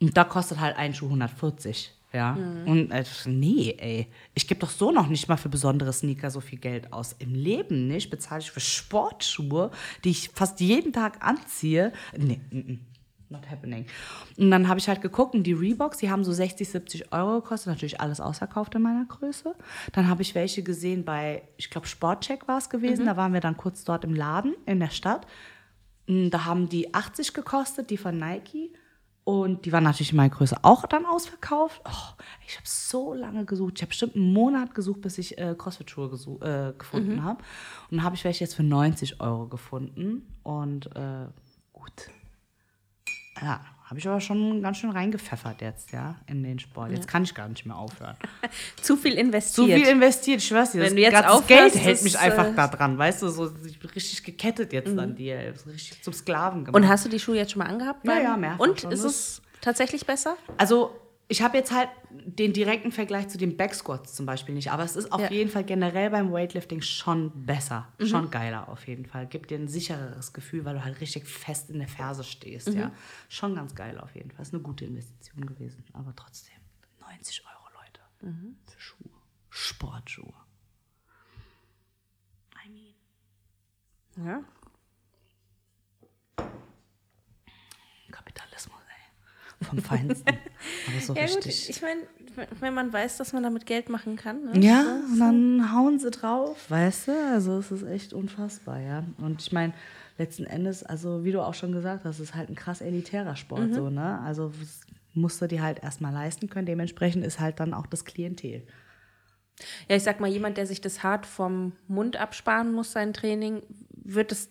[0.00, 1.92] und da kostet halt ein Schuh 140.
[2.12, 2.32] Ja.
[2.32, 2.66] Mhm.
[2.66, 4.06] Und äh, nee, ey.
[4.34, 7.14] Ich gebe doch so noch nicht mal für besondere Sneaker so viel Geld aus.
[7.18, 8.10] Im Leben nicht.
[8.10, 9.70] Bezahle ich für Sportschuhe,
[10.04, 11.92] die ich fast jeden Tag anziehe.
[12.16, 12.80] Nee, mm, mm.
[13.30, 13.84] Not happening.
[14.38, 17.42] Und dann habe ich halt geguckt und die Reeboks, die haben so 60, 70 Euro
[17.42, 17.74] gekostet.
[17.74, 19.54] Natürlich alles ausverkauft in meiner Größe.
[19.92, 23.04] Dann habe ich welche gesehen bei, ich glaube, Sportcheck war es gewesen.
[23.04, 25.26] Da waren wir dann kurz dort im Laden in der Stadt.
[26.06, 28.72] Mm, Da haben die 80 gekostet, die von Nike.
[29.28, 31.82] Und die waren natürlich in meiner Größe auch dann ausverkauft.
[31.84, 33.74] Oh, ich habe so lange gesucht.
[33.76, 36.06] Ich habe bestimmt einen Monat gesucht, bis ich äh, Crossfit-Schuhe
[36.40, 37.38] äh, gefunden habe.
[37.90, 40.34] Und dann habe ich welche jetzt für 90 Euro gefunden.
[40.44, 41.26] Und äh,
[41.74, 42.08] gut.
[43.42, 46.90] Ja, habe ich aber schon ganz schön reingepfeffert jetzt, ja, in den Sport.
[46.90, 48.16] Jetzt kann ich gar nicht mehr aufhören.
[48.82, 49.66] Zu viel investiert.
[49.66, 50.80] viel investiert, ich schwör's dir.
[50.82, 53.50] Wenn das du jetzt aufhörst, Geld hält mich einfach äh, da dran, weißt du, so
[53.66, 56.76] ich bin richtig gekettet jetzt an dir, richtig zum Sklaven gemacht.
[56.82, 58.06] Und hast du die Schuhe jetzt schon mal angehabt?
[58.06, 60.36] Ja, ja, mehrfach Und ist Das- es tatsächlich besser?
[60.58, 60.92] Also,
[61.28, 64.96] ich habe jetzt halt den direkten Vergleich zu den Backsquats zum Beispiel nicht, aber es
[64.96, 65.30] ist auf Ja.
[65.30, 69.26] jeden Fall generell beim Weightlifting schon besser, schon geiler auf jeden Fall.
[69.26, 72.92] Gibt dir ein sichereres Gefühl, weil du halt richtig fest in der Ferse stehst, ja.
[73.28, 74.42] Schon ganz geil auf jeden Fall.
[74.42, 76.56] Ist eine gute Investition gewesen, aber trotzdem
[77.00, 78.00] 90 Euro, Leute,
[78.66, 79.10] für Schuhe,
[79.50, 80.32] Sportschuhe.
[82.66, 84.42] I mean, Ja.
[89.60, 90.28] Vom Feinsten,
[90.86, 91.70] aber so Ja gut, richtig.
[91.70, 92.02] ich meine,
[92.60, 94.44] wenn man weiß, dass man damit Geld machen kann.
[94.44, 94.60] Ne?
[94.60, 97.12] Ja, und dann hauen sie drauf, weißt du?
[97.32, 99.02] Also es ist echt unfassbar, ja.
[99.18, 99.72] Und ich meine,
[100.16, 103.34] letzten Endes, also wie du auch schon gesagt hast, es ist halt ein krass elitärer
[103.34, 104.20] Sport, so, ne?
[104.20, 104.52] Also
[105.14, 106.66] musst du dir halt erstmal leisten können.
[106.66, 108.62] Dementsprechend ist halt dann auch das Klientel.
[109.88, 113.62] Ja, ich sag mal, jemand, der sich das hart vom Mund absparen muss, sein Training,
[113.90, 114.50] wird es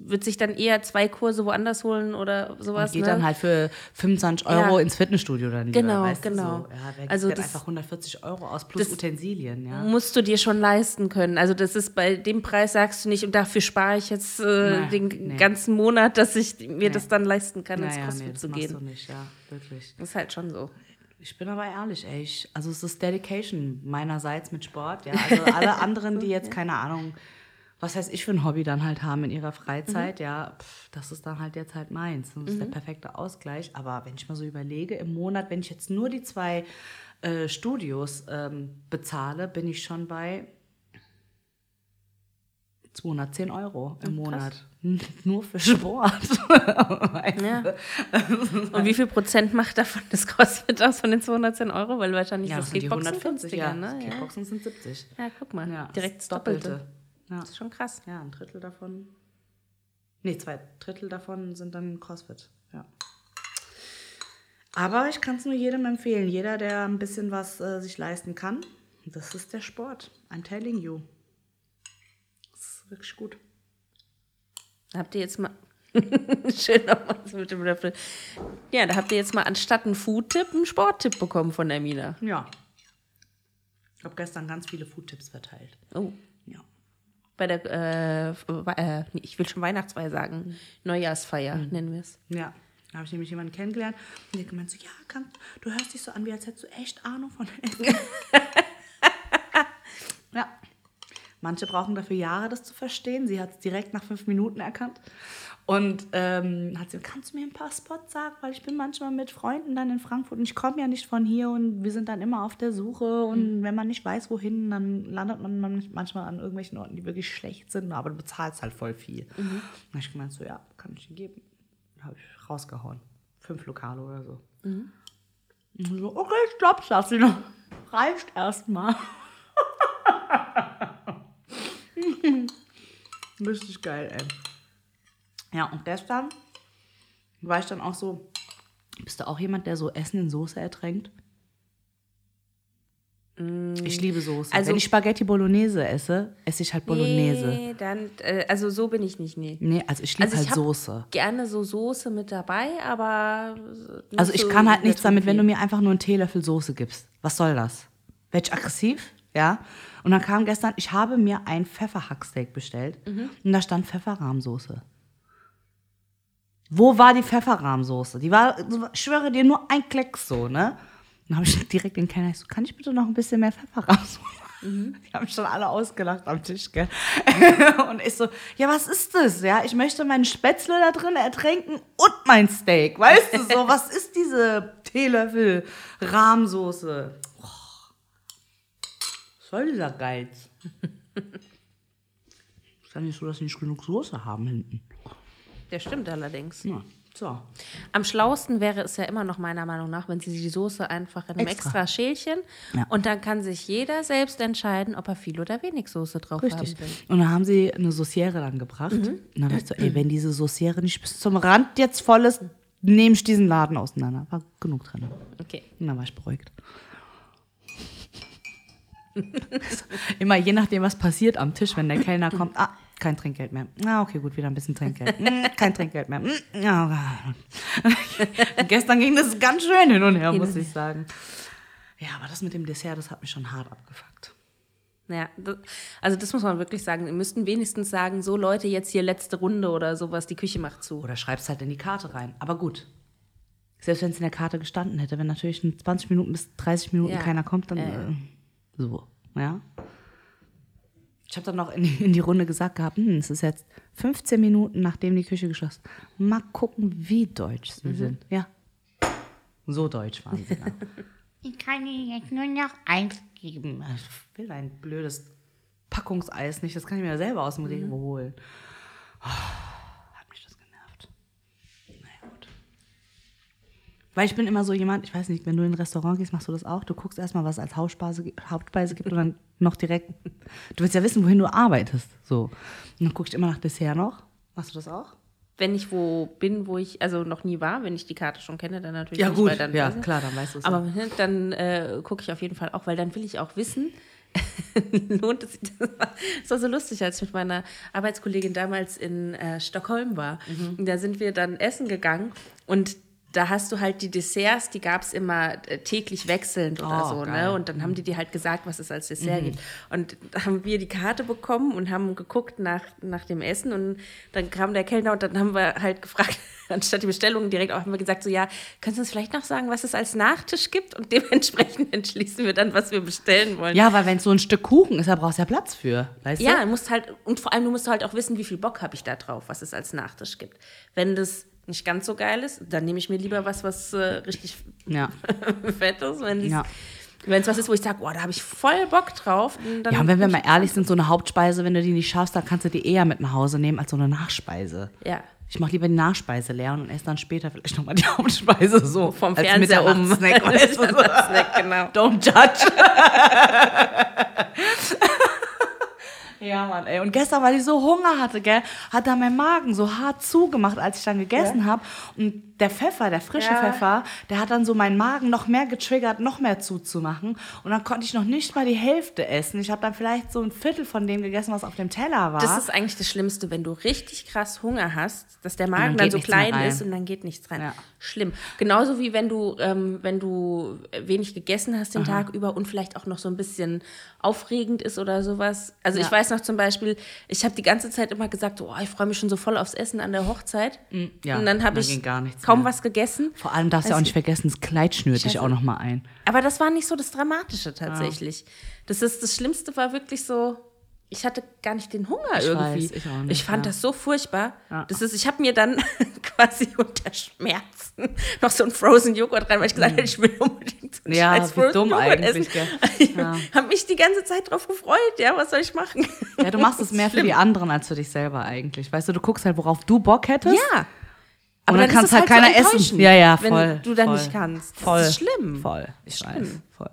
[0.00, 2.90] wird sich dann eher zwei Kurse woanders holen oder sowas.
[2.90, 3.08] Und geht ne?
[3.12, 4.80] dann halt für 25 Euro Ja.
[4.80, 6.58] ins Fitnessstudio dann lieber, Genau, weißt genau.
[6.58, 6.68] Du, so.
[6.70, 9.84] Ja, wer Also das- einfach 140 Euro aus plus Utensilien, ja.
[9.84, 11.38] musst du dir schon leisten können.
[11.38, 14.80] Also das ist bei dem Preis sagst du nicht und dafür spare ich jetzt äh,
[14.90, 15.36] Nee, den nee.
[15.36, 18.48] ganzen Monat, dass ich mir das dann leisten kann, ins Naja, CrossFit nee, das zu
[18.48, 18.72] gehen.
[18.72, 19.94] du nicht, ja, wirklich.
[19.98, 20.70] Das ist halt schon so.
[21.20, 22.20] Ich bin aber ehrlich, ey.
[22.22, 25.06] Ich, also es ist Dedication meinerseits mit Sport.
[25.06, 25.12] Ja.
[25.30, 27.14] Also alle anderen, die jetzt keine Ahnung,
[27.80, 31.12] was heißt ich für ein Hobby dann halt haben in ihrer Freizeit, ja, pff, das
[31.12, 32.32] ist dann halt jetzt halt meins.
[32.34, 33.70] Das ist der perfekte Ausgleich.
[33.74, 36.64] Aber wenn ich mal so überlege, im Monat, wenn ich jetzt nur die zwei
[37.22, 40.46] äh, Studios ähm, bezahle, bin ich schon bei
[42.94, 44.64] 210 Euro im Monat.
[45.24, 46.12] Nur für Sport.
[47.42, 47.74] Ja.
[48.72, 51.98] Und wie viel Prozent macht davon das CrossFit aus von den 210 Euro?
[51.98, 53.74] Weil wahrscheinlich Ja, das das sind die Kickboxen 140, günstiger, ja.
[53.74, 53.94] ne?
[53.94, 54.10] Das Ja.
[54.10, 55.06] Kickboxen sind 70.
[55.18, 55.70] ja, guck mal.
[55.70, 56.68] Ja, Direkt das das Doppelte.
[56.68, 56.86] Doppelte.
[57.34, 57.40] Ja.
[57.40, 58.00] Das ist schon krass.
[58.06, 59.08] ja, ein Drittel davon.
[60.22, 62.48] Nee, zwei Drittel davon sind dann CrossFit.
[62.72, 62.86] Ja.
[64.74, 66.28] Aber ich kann es nur jedem empfehlen.
[66.28, 68.64] Jeder, der ein bisschen was äh, sich leisten kann,
[69.06, 70.12] das ist der Sport.
[70.30, 71.00] I'm telling you.
[72.52, 73.36] Das ist wirklich gut.
[74.94, 75.50] Habt ihr jetzt mal.
[76.56, 77.92] Schön nochmal mit dem Löffel.
[78.72, 82.16] Ja, da habt ihr jetzt mal anstatt einen Food-Tipp einen Sport-Tipp bekommen von der Mina.
[82.20, 82.48] Ja.
[83.98, 85.76] Ich habe gestern ganz viele Food-Tipps verteilt.
[85.94, 86.12] Oh.
[87.36, 88.30] Bei der, äh,
[88.76, 90.56] äh, ich will schon Weihnachtsfeier sagen.
[90.84, 92.18] Neujahrsfeier nennen wir es.
[92.28, 92.54] Ja,
[92.92, 93.96] Da habe ich nämlich jemanden kennengelernt
[94.32, 95.24] und der gemeint so, ja, kann,
[95.60, 97.86] du hörst dich so an, wie als hättest du echt Ahnung von Essen.
[100.32, 100.48] ja.
[101.40, 103.26] Manche brauchen dafür Jahre, das zu verstehen.
[103.26, 104.98] Sie hat es direkt nach fünf Minuten erkannt.
[105.66, 108.34] Und ähm, hat sie, kannst du mir ein paar Spots sagen?
[108.42, 111.24] Weil ich bin manchmal mit Freunden dann in Frankfurt und ich komme ja nicht von
[111.24, 113.24] hier und wir sind dann immer auf der Suche.
[113.24, 117.34] Und wenn man nicht weiß, wohin, dann landet man manchmal an irgendwelchen Orten, die wirklich
[117.34, 119.24] schlecht sind, aber du bezahlst halt voll viel.
[119.36, 119.36] Mhm.
[119.36, 119.62] Dann
[119.92, 121.40] habe ich gemeint, so ja, kann ich dir geben.
[121.96, 123.00] Dann habe ich rausgehauen.
[123.38, 124.38] Fünf Lokale oder so.
[124.64, 124.92] Mhm.
[125.78, 127.42] Und so, okay, stopp, Sassina.
[127.90, 128.94] Reicht erstmal.
[133.40, 134.24] Richtig geil, ey.
[135.54, 136.28] Ja, und gestern
[137.40, 138.30] war ich dann auch so,
[139.04, 141.10] bist du auch jemand, der so Essen in Soße ertränkt?
[143.82, 144.52] Ich liebe Soße.
[144.54, 147.48] Also- Wenn ich Spaghetti Bolognese esse, esse ich halt Bolognese.
[147.48, 149.58] Nee, Nee, dann, äh, also so bin ich nicht, nee.
[149.88, 151.06] also ich liebe Also ich halt hab Soße.
[151.10, 153.56] Gerne so Soße mit dabei, aber.
[154.16, 156.74] Also ich so kann halt nichts damit, wenn du mir einfach nur einen Teelöffel Soße
[156.74, 157.08] gibst.
[157.22, 157.86] Was soll das?
[158.30, 159.12] Werd ich aggressiv?
[159.34, 159.58] Ja.
[160.04, 162.98] Und dann kam gestern, ich habe mir ein Pfefferhacksteak bestellt
[163.44, 164.80] und da stand Pfefferrahmsoße.
[166.76, 168.18] Wo war die Pfefferrahmsoße?
[168.18, 168.56] Die war,
[168.92, 170.76] ich schwöre dir, nur ein Klecks so, ne?
[171.28, 173.52] Dann habe ich direkt den Kellner, ich so, kann ich bitte noch ein bisschen mehr
[173.52, 174.20] Pfefferrahmsoße?
[174.62, 176.88] Die haben schon alle ausgelacht am Tisch, gell?
[177.90, 179.42] und ich so, ja, was ist das?
[179.42, 182.98] Ja, ich möchte meinen Spätzle da drin ertränken und mein Steak.
[182.98, 185.66] Weißt du so, was ist diese Teelöffel
[186.00, 187.14] Rahmsoße?
[189.38, 190.48] Was soll dieser Geiz?
[192.84, 194.80] ist ja nicht so, dass sie nicht genug Soße haben hinten.
[195.74, 196.62] Der stimmt allerdings.
[196.62, 196.82] Ja,
[197.16, 197.36] so.
[197.90, 201.28] Am schlausten wäre es ja immer noch meiner Meinung nach, wenn sie die Soße einfach
[201.28, 201.80] in einem Extra.
[201.80, 202.38] extra, Schälchen
[202.74, 202.86] Ja.
[202.90, 206.74] und dann kann sich jeder selbst entscheiden, ob er viel oder wenig Soße drauf Richtig.
[206.76, 206.86] haben will.
[207.08, 208.92] Und dann haben sie eine Sauciere dann gebracht.
[208.92, 212.24] Und dann dachte ich so, ey, wenn diese Sauciere nicht bis zum Rand jetzt voll
[212.24, 212.40] ist,
[212.82, 214.28] nehme ich diesen Laden auseinander.
[214.30, 215.08] War genug drin.
[215.40, 215.64] Okay.
[215.80, 216.52] Und dann war ich beruhigt.
[220.20, 222.70] Immer je nachdem, was passiert am Tisch, wenn der Kellner kommt, ah,
[223.04, 223.66] kein Trinkgeld mehr.
[223.84, 225.20] Ah, okay, gut, wieder ein bisschen Trinkgeld.
[225.20, 226.22] Mm, kein Trinkgeld mehr.
[226.54, 227.34] Ja.
[228.68, 231.04] Gestern ging das ganz schön hin und her, Hin muss ich sagen.
[231.98, 234.34] Ja, aber das mit dem Dessert, das hat mich schon hart abgefuckt.
[235.08, 235.58] Ja, das,
[236.00, 237.04] also das muss man wirklich sagen.
[237.04, 240.82] Wir müssten wenigstens sagen, so Leute, jetzt hier letzte Runde oder sowas, die Küche macht
[240.82, 241.00] zu.
[241.00, 242.34] Oder schreibst halt in die Karte rein.
[242.38, 242.86] Aber gut.
[243.80, 246.94] Selbst wenn es in der Karte gestanden hätte, wenn natürlich in 20 Minuten bis 30
[246.94, 247.18] Minuten Ja.
[247.20, 248.14] keiner kommt, dann äh,
[248.78, 249.60] so, ja.
[251.34, 253.66] Ich habe dann noch in die, in die Runde gesagt gehabt, hm, es ist jetzt
[253.94, 256.20] 15 Minuten, nachdem die Küche geschlossen ist.
[256.20, 257.94] Mal gucken, wie deutsch sie Mhm.
[257.96, 258.26] sind.
[258.30, 258.46] Ja.
[259.66, 260.56] So deutsch waren sie
[261.42, 263.82] ich kann Ihnen jetzt nur noch eins geben.
[263.96, 265.24] Ich will ein blödes
[265.90, 267.70] Packungseis nicht, das kann ich mir ja selber aus dem Mhm.
[267.70, 268.34] Rewe holen.
[269.20, 271.08] Oh, hat mich das genervt.
[271.88, 272.46] Naja, gut.
[274.14, 276.32] Weil ich bin immer so jemand, ich weiß nicht, wenn du in ein Restaurant gehst,
[276.32, 276.84] machst du das auch.
[276.84, 280.10] Du guckst erstmal, was es als Hauptspeise, Hauptspeise gibt und dann noch direkt.
[280.76, 282.08] Du willst ja wissen, wohin du arbeitest.
[282.22, 282.44] So.
[282.44, 282.50] Und
[283.00, 284.22] dann guckst du immer nach Dessert noch.
[284.54, 285.16] Machst du das auch?
[285.56, 288.58] Wenn ich wo bin, wo ich also noch nie war, wenn ich die Karte schon
[288.58, 290.64] kenne, dann natürlich nicht, weil dann ja, klar, dann weißt du es.
[290.64, 293.54] Aber ne, dann äh, gucke ich auf jeden Fall auch, weil dann will ich auch
[293.56, 293.92] wissen,
[295.08, 295.60] lohnt es sich.
[295.78, 297.62] Das war, so lustig, als ich mit meiner
[297.92, 300.40] Arbeitskollegin damals in äh, Stockholm war.
[300.46, 300.84] Mhm.
[300.84, 302.32] Da sind wir dann essen gegangen
[302.66, 302.96] und
[303.36, 307.08] da hast du halt die Desserts, die gab es immer äh, täglich wechselnd oder Oh,
[307.08, 307.20] so.
[307.22, 307.26] geil.
[307.26, 307.32] Mhm.
[307.32, 307.52] Ne?
[307.52, 309.58] Und dann haben die dir halt gesagt, was es als Dessert gibt.
[309.90, 313.72] Und da haben wir die Karte bekommen und haben geguckt nach, nach dem Essen.
[313.72, 313.98] Und
[314.32, 317.80] dann kam der Kellner und dann haben wir halt gefragt, anstatt die Bestellung direkt auch,
[317.80, 318.48] haben wir gesagt, so ja,
[318.80, 320.94] kannst du uns vielleicht noch sagen, was es als Nachtisch gibt?
[320.94, 323.76] Und dementsprechend entschließen wir dann, was wir bestellen wollen.
[323.76, 326.08] ja, weil wenn es so ein Stück Kuchen ist, da brauchst du ja Platz für.
[326.22, 326.60] Weißt Ja, du?
[326.62, 328.94] du musst halt, und vor allem, du musst halt auch wissen, wie viel Bock habe
[328.94, 330.58] ich da drauf, was es als Nachtisch gibt.
[330.94, 333.98] Wenn das nicht ganz so geil ist, dann nehme ich mir lieber was, was äh,
[334.26, 334.56] richtig
[334.86, 335.08] Ja.
[335.78, 336.20] fett ist.
[336.20, 336.64] Wenn es Ja.
[337.46, 339.58] was ist, wo ich sage, boah, da habe ich voll Bock drauf.
[339.90, 342.36] Ja, und wenn wir mal ehrlich sind, so eine Hauptspeise, wenn du die nicht schaffst,
[342.36, 344.90] dann kannst du die eher mit nach Hause nehmen als so eine Nachspeise.
[345.06, 345.22] Ja.
[345.46, 349.12] Ich mache lieber die Nachspeise leer und esse dann später vielleicht nochmal die Hauptspeise so.
[349.12, 350.08] Vom als Fernseher um.
[350.08, 350.84] Mitternachtssnack, weißt du.
[350.88, 351.84] Snack, genau.
[351.92, 352.72] Don't judge.
[356.44, 357.00] Ja, Mann, ey.
[357.00, 360.78] Und gestern, weil ich so Hunger hatte, gell, hat da mein Magen so hart zugemacht,
[360.78, 361.82] als ich dann gegessen habe.
[362.16, 363.60] Und der Pfeffer, der frische Ja.
[363.72, 367.36] Pfeffer, der hat dann so meinen Magen noch mehr getriggert, noch mehr zuzumachen.
[367.64, 369.60] Und dann konnte ich noch nicht mal die Hälfte essen.
[369.60, 372.40] Ich habe dann vielleicht so ein Viertel von dem gegessen, was auf dem Teller war.
[372.40, 375.92] Das ist eigentlich das Schlimmste, wenn du richtig krass Hunger hast, dass der dann Magen
[375.96, 377.60] geht dann so klein ist und dann geht nichts rein.
[377.60, 377.74] Ja.
[377.98, 378.32] Schlimm.
[378.58, 382.96] Genauso wie wenn du, ähm, wenn du wenig gegessen hast den Tag über und vielleicht
[382.96, 383.82] auch noch so ein bisschen
[384.20, 385.74] aufregend ist oder sowas.
[385.82, 386.12] Also ich Ja.
[386.12, 386.96] weiß noch zum Beispiel,
[387.28, 389.74] ich habe die ganze Zeit immer gesagt, oh, ich freue mich schon so voll aufs
[389.74, 390.78] Essen an der Hochzeit.
[391.24, 392.43] ja, und dann habe dann ich ging gar nichts.
[392.44, 393.32] Kaum was gegessen.
[393.34, 395.42] Vor allem darfst du ja auch nicht vergessen, das Kleid schnürt dich Scheiße.
[395.42, 396.06] auch noch mal ein.
[396.26, 398.44] Aber das war nicht so das Dramatische tatsächlich.
[398.86, 400.56] Das ist das Schlimmste war wirklich so,
[401.10, 402.84] ich hatte gar nicht den Hunger Ich irgendwie.
[402.84, 403.70] weiß, ich auch nicht, fand ja.
[403.70, 404.54] das so furchtbar.
[404.70, 404.84] Ja.
[404.88, 405.76] Das ist, ich habe mir dann
[406.22, 408.08] quasi unter Schmerzen
[408.42, 411.14] noch so ein Frozen Joghurt rein, weil ich gesagt habe, ich will unbedingt so einen.
[411.14, 412.68] Ja, scheiß Frozen dumm Joghurt eigentlich, essen.
[412.98, 413.36] Ich Ja.
[413.54, 414.98] habe mich die ganze Zeit drauf gefreut.
[415.18, 416.06] Ja, was soll ich machen?
[416.42, 418.90] Ja, du machst es mehr für die anderen als für dich selber eigentlich.
[418.92, 420.56] Weißt du, du guckst halt, worauf du Bock hättest.
[420.72, 420.86] Ja.
[421.68, 422.66] Und dann ist kann es halt so keiner essen.
[422.72, 423.50] enttäuschend, Ja, ja, voll.
[423.50, 424.76] Wenn du dann voll, nicht kannst.
[424.76, 424.98] Voll.
[424.98, 425.60] Das ist schlimm.
[425.62, 425.88] Voll.
[426.04, 426.32] Ich Ist weiß.
[426.36, 426.62] schlimm.
[426.70, 426.90] Voll.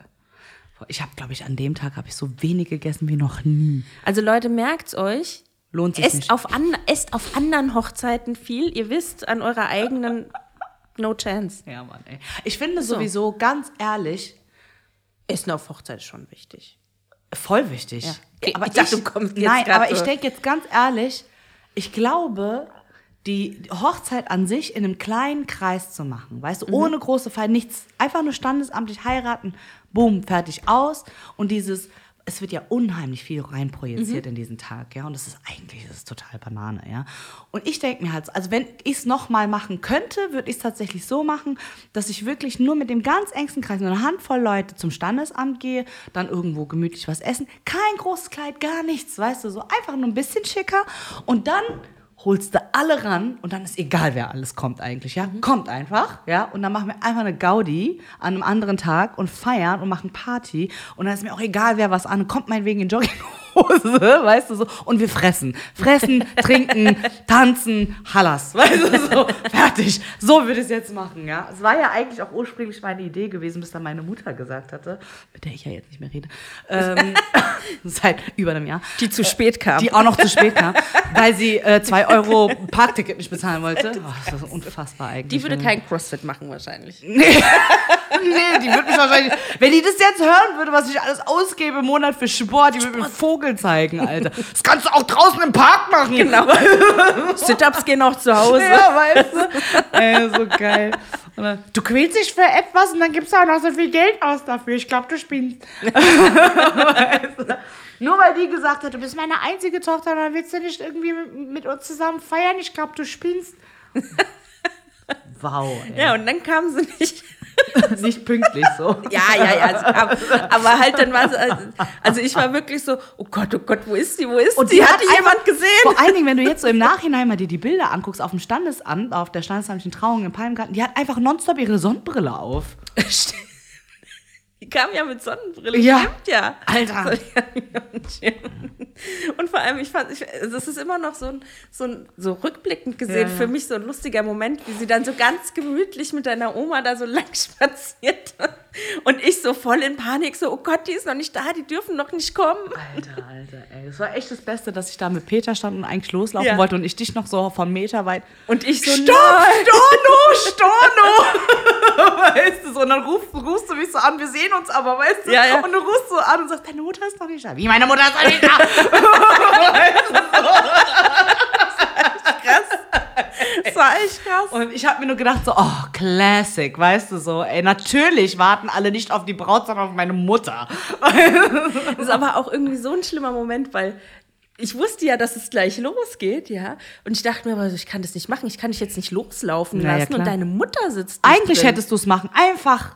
[0.87, 3.83] Ich habe, glaube ich, an dem Tag habe ich so wenig gegessen wie noch nie.
[4.03, 5.43] Also Leute, merkt's euch.
[5.73, 6.31] Lohnt sich Esst nicht.
[6.31, 8.75] auf, an, esst auf anderen Hochzeiten viel.
[8.75, 10.25] Ihr wisst, an eurer eigenen
[10.97, 11.63] No Chance.
[11.65, 12.19] Ja, Mann, ey.
[12.45, 14.35] Ich finde sowieso, ganz ehrlich,
[15.27, 16.77] Essen auf Hochzeit ist schon wichtig.
[17.33, 18.05] voll wichtig.
[18.05, 18.15] Ja.
[18.43, 21.23] Okay, ich dachte, du kommst jetzt Nein, aber so- ich denke jetzt ganz ehrlich,
[21.75, 22.67] ich glaube,
[23.27, 26.73] die Hochzeit an sich in einem kleinen Kreis zu machen, weißt du, Mhm.
[26.73, 29.53] ohne große Feier, nichts, einfach nur standesamtlich heiraten,
[29.93, 31.03] boom, fertig aus
[31.37, 31.89] und dieses,
[32.25, 34.29] es wird ja unheimlich viel reinprojiziert Mhm.
[34.29, 37.05] in diesen Tag, ja, und das ist eigentlich, das ist total Banane, ja.
[37.51, 40.61] Und ich denke mir halt, also wenn ich es nochmal machen könnte, würde ich es
[40.63, 41.59] tatsächlich so machen,
[41.93, 45.59] dass ich wirklich nur mit dem ganz engsten Kreis, nur eine Handvoll Leute zum Standesamt
[45.59, 49.95] gehe, dann irgendwo gemütlich was essen, kein großes Kleid, gar nichts, weißt du, so einfach
[49.95, 50.85] nur ein bisschen schicker
[51.27, 51.63] und dann
[52.23, 55.29] holst du alle ran und dann ist egal, wer alles kommt eigentlich, ja.
[55.41, 56.45] Kommt einfach, ja.
[56.45, 60.11] Und dann machen wir einfach eine Gaudi an einem anderen Tag und feiern und machen
[60.11, 60.71] Party.
[60.95, 62.27] Und dann ist mir auch egal, wer was an.
[62.27, 64.67] Kommt meinetwegen in Jogginghose, weißt du so.
[64.85, 65.55] Und wir fressen.
[65.73, 66.97] Fressen, trinken,
[67.27, 69.27] tanzen, Hallas, weißt du so.
[69.49, 70.01] Fertig.
[70.19, 71.49] So würde ich es jetzt machen, ja.
[71.51, 74.99] Es war ja eigentlich auch ursprünglich meine Idee gewesen, bis dann meine Mutter gesagt hatte,
[75.33, 76.29] mit der ich ja jetzt nicht mehr rede,
[76.69, 77.13] ähm,
[77.83, 78.81] seit über einem Jahr.
[78.99, 79.79] Die zu spät kam.
[79.79, 80.73] Die auch noch zu spät kam,
[81.13, 83.91] weil sie äh, zwei Euro Parkticket nicht bezahlen wollte.
[83.95, 85.41] Oh, das ist unfassbar eigentlich.
[85.41, 87.03] Die würde kein Crossfit machen wahrscheinlich.
[88.23, 89.33] Nee, die würde mich wahrscheinlich.
[89.59, 92.81] Wenn die das jetzt hören würde, was ich alles ausgebe im Monat für Sport, die
[92.81, 94.31] würde mir einen Vogel zeigen, Alter.
[94.51, 96.15] Das kannst du auch draußen im Park machen.
[96.15, 96.45] Genau.
[97.35, 98.61] Sit-ups gehen auch zu Hause.
[98.61, 99.97] Ja, weißt du?
[99.97, 100.91] Ey, so geil.
[101.35, 104.21] Dann, du quälst dich für etwas und dann gibst du auch noch so viel Geld
[104.21, 104.75] aus dafür.
[104.75, 105.65] Ich glaube, du spinnst.
[105.81, 107.57] weißt du?
[107.99, 111.13] Nur weil die gesagt hat, du bist meine einzige Tochter, dann willst du nicht irgendwie
[111.13, 112.57] mit, mit uns zusammen feiern.
[112.59, 113.55] Ich glaube, du spinnst.
[115.39, 116.01] Wow, ey.
[116.01, 117.23] Ja, und dann kam sie nicht.
[118.01, 118.97] Nicht pünktlich so.
[119.09, 119.79] Ja, ja, ja.
[119.79, 120.09] sie kam,
[120.49, 121.35] aber halt dann war sie,
[122.01, 124.71] also ich war wirklich so, oh Gott, oh Gott, wo ist die, wo ist Und
[124.71, 124.77] die?
[124.77, 125.67] die Hat hat jemand gesehen?
[125.83, 128.31] Vor allen Dingen, wenn du jetzt so im Nachhinein mal dir die Bilder anguckst auf
[128.31, 132.65] dem Standesamt, auf der standesamtlichen Trauung im Palmgarten, die hat einfach nonstop ihre Sonnenbrille auf.
[134.61, 135.99] Die kam ja mit Sonnenbrille, Ja.
[135.99, 136.55] stimmt ja.
[136.67, 137.17] Alter.
[139.37, 142.33] Und vor allem, ich fand, ich, das ist immer noch so ein, so ein, so
[142.33, 143.27] rückblickend gesehen, Ja, ja.
[143.27, 146.81] für mich so ein lustiger Moment, wie sie dann so ganz gemütlich mit deiner Oma
[146.83, 148.35] da so lang spaziert.
[149.03, 151.63] Und ich so voll in Panik, so, oh Gott, die ist noch nicht da, die
[151.63, 152.57] dürfen noch nicht kommen.
[152.95, 153.85] Alter, Alter, ey.
[153.87, 156.57] Das war echt das Beste, dass ich da mit Peter stand und eigentlich loslaufen Ja.
[156.57, 158.23] wollte und ich dich noch so von Meter weit.
[158.47, 159.17] Und ich so, Stopp.
[159.63, 161.11] Storno, Storno!
[162.33, 164.97] weißt du so, und dann rufst, rufst du mich so an, wir sehen uns aber,
[164.97, 165.33] weißt du?
[165.33, 165.59] Ja, ja.
[165.63, 167.55] Und du rufst so an und sagst, deine Mutter ist noch nicht da.
[167.57, 168.57] Wie, meine Mutter ist noch nicht da?
[173.63, 174.51] Das war echt krass.
[174.51, 178.69] Und ich habe mir nur gedacht, so, oh, Classic, weißt du so, ey, natürlich warten
[178.69, 180.67] alle nicht auf die Braut, sondern auf meine Mutter.
[181.01, 183.99] Das ist aber auch irgendwie so ein schlimmer Moment, weil
[184.57, 186.77] ich wusste ja, dass es gleich losgeht, ja.
[187.03, 188.47] Und ich dachte mir, aber ich kann das nicht machen.
[188.47, 191.19] Ich kann dich jetzt nicht loslaufen Na ja, lassen und deine Mutter sitzt.
[191.23, 191.69] Eigentlich drin.
[191.69, 192.95] hättest du es machen, einfach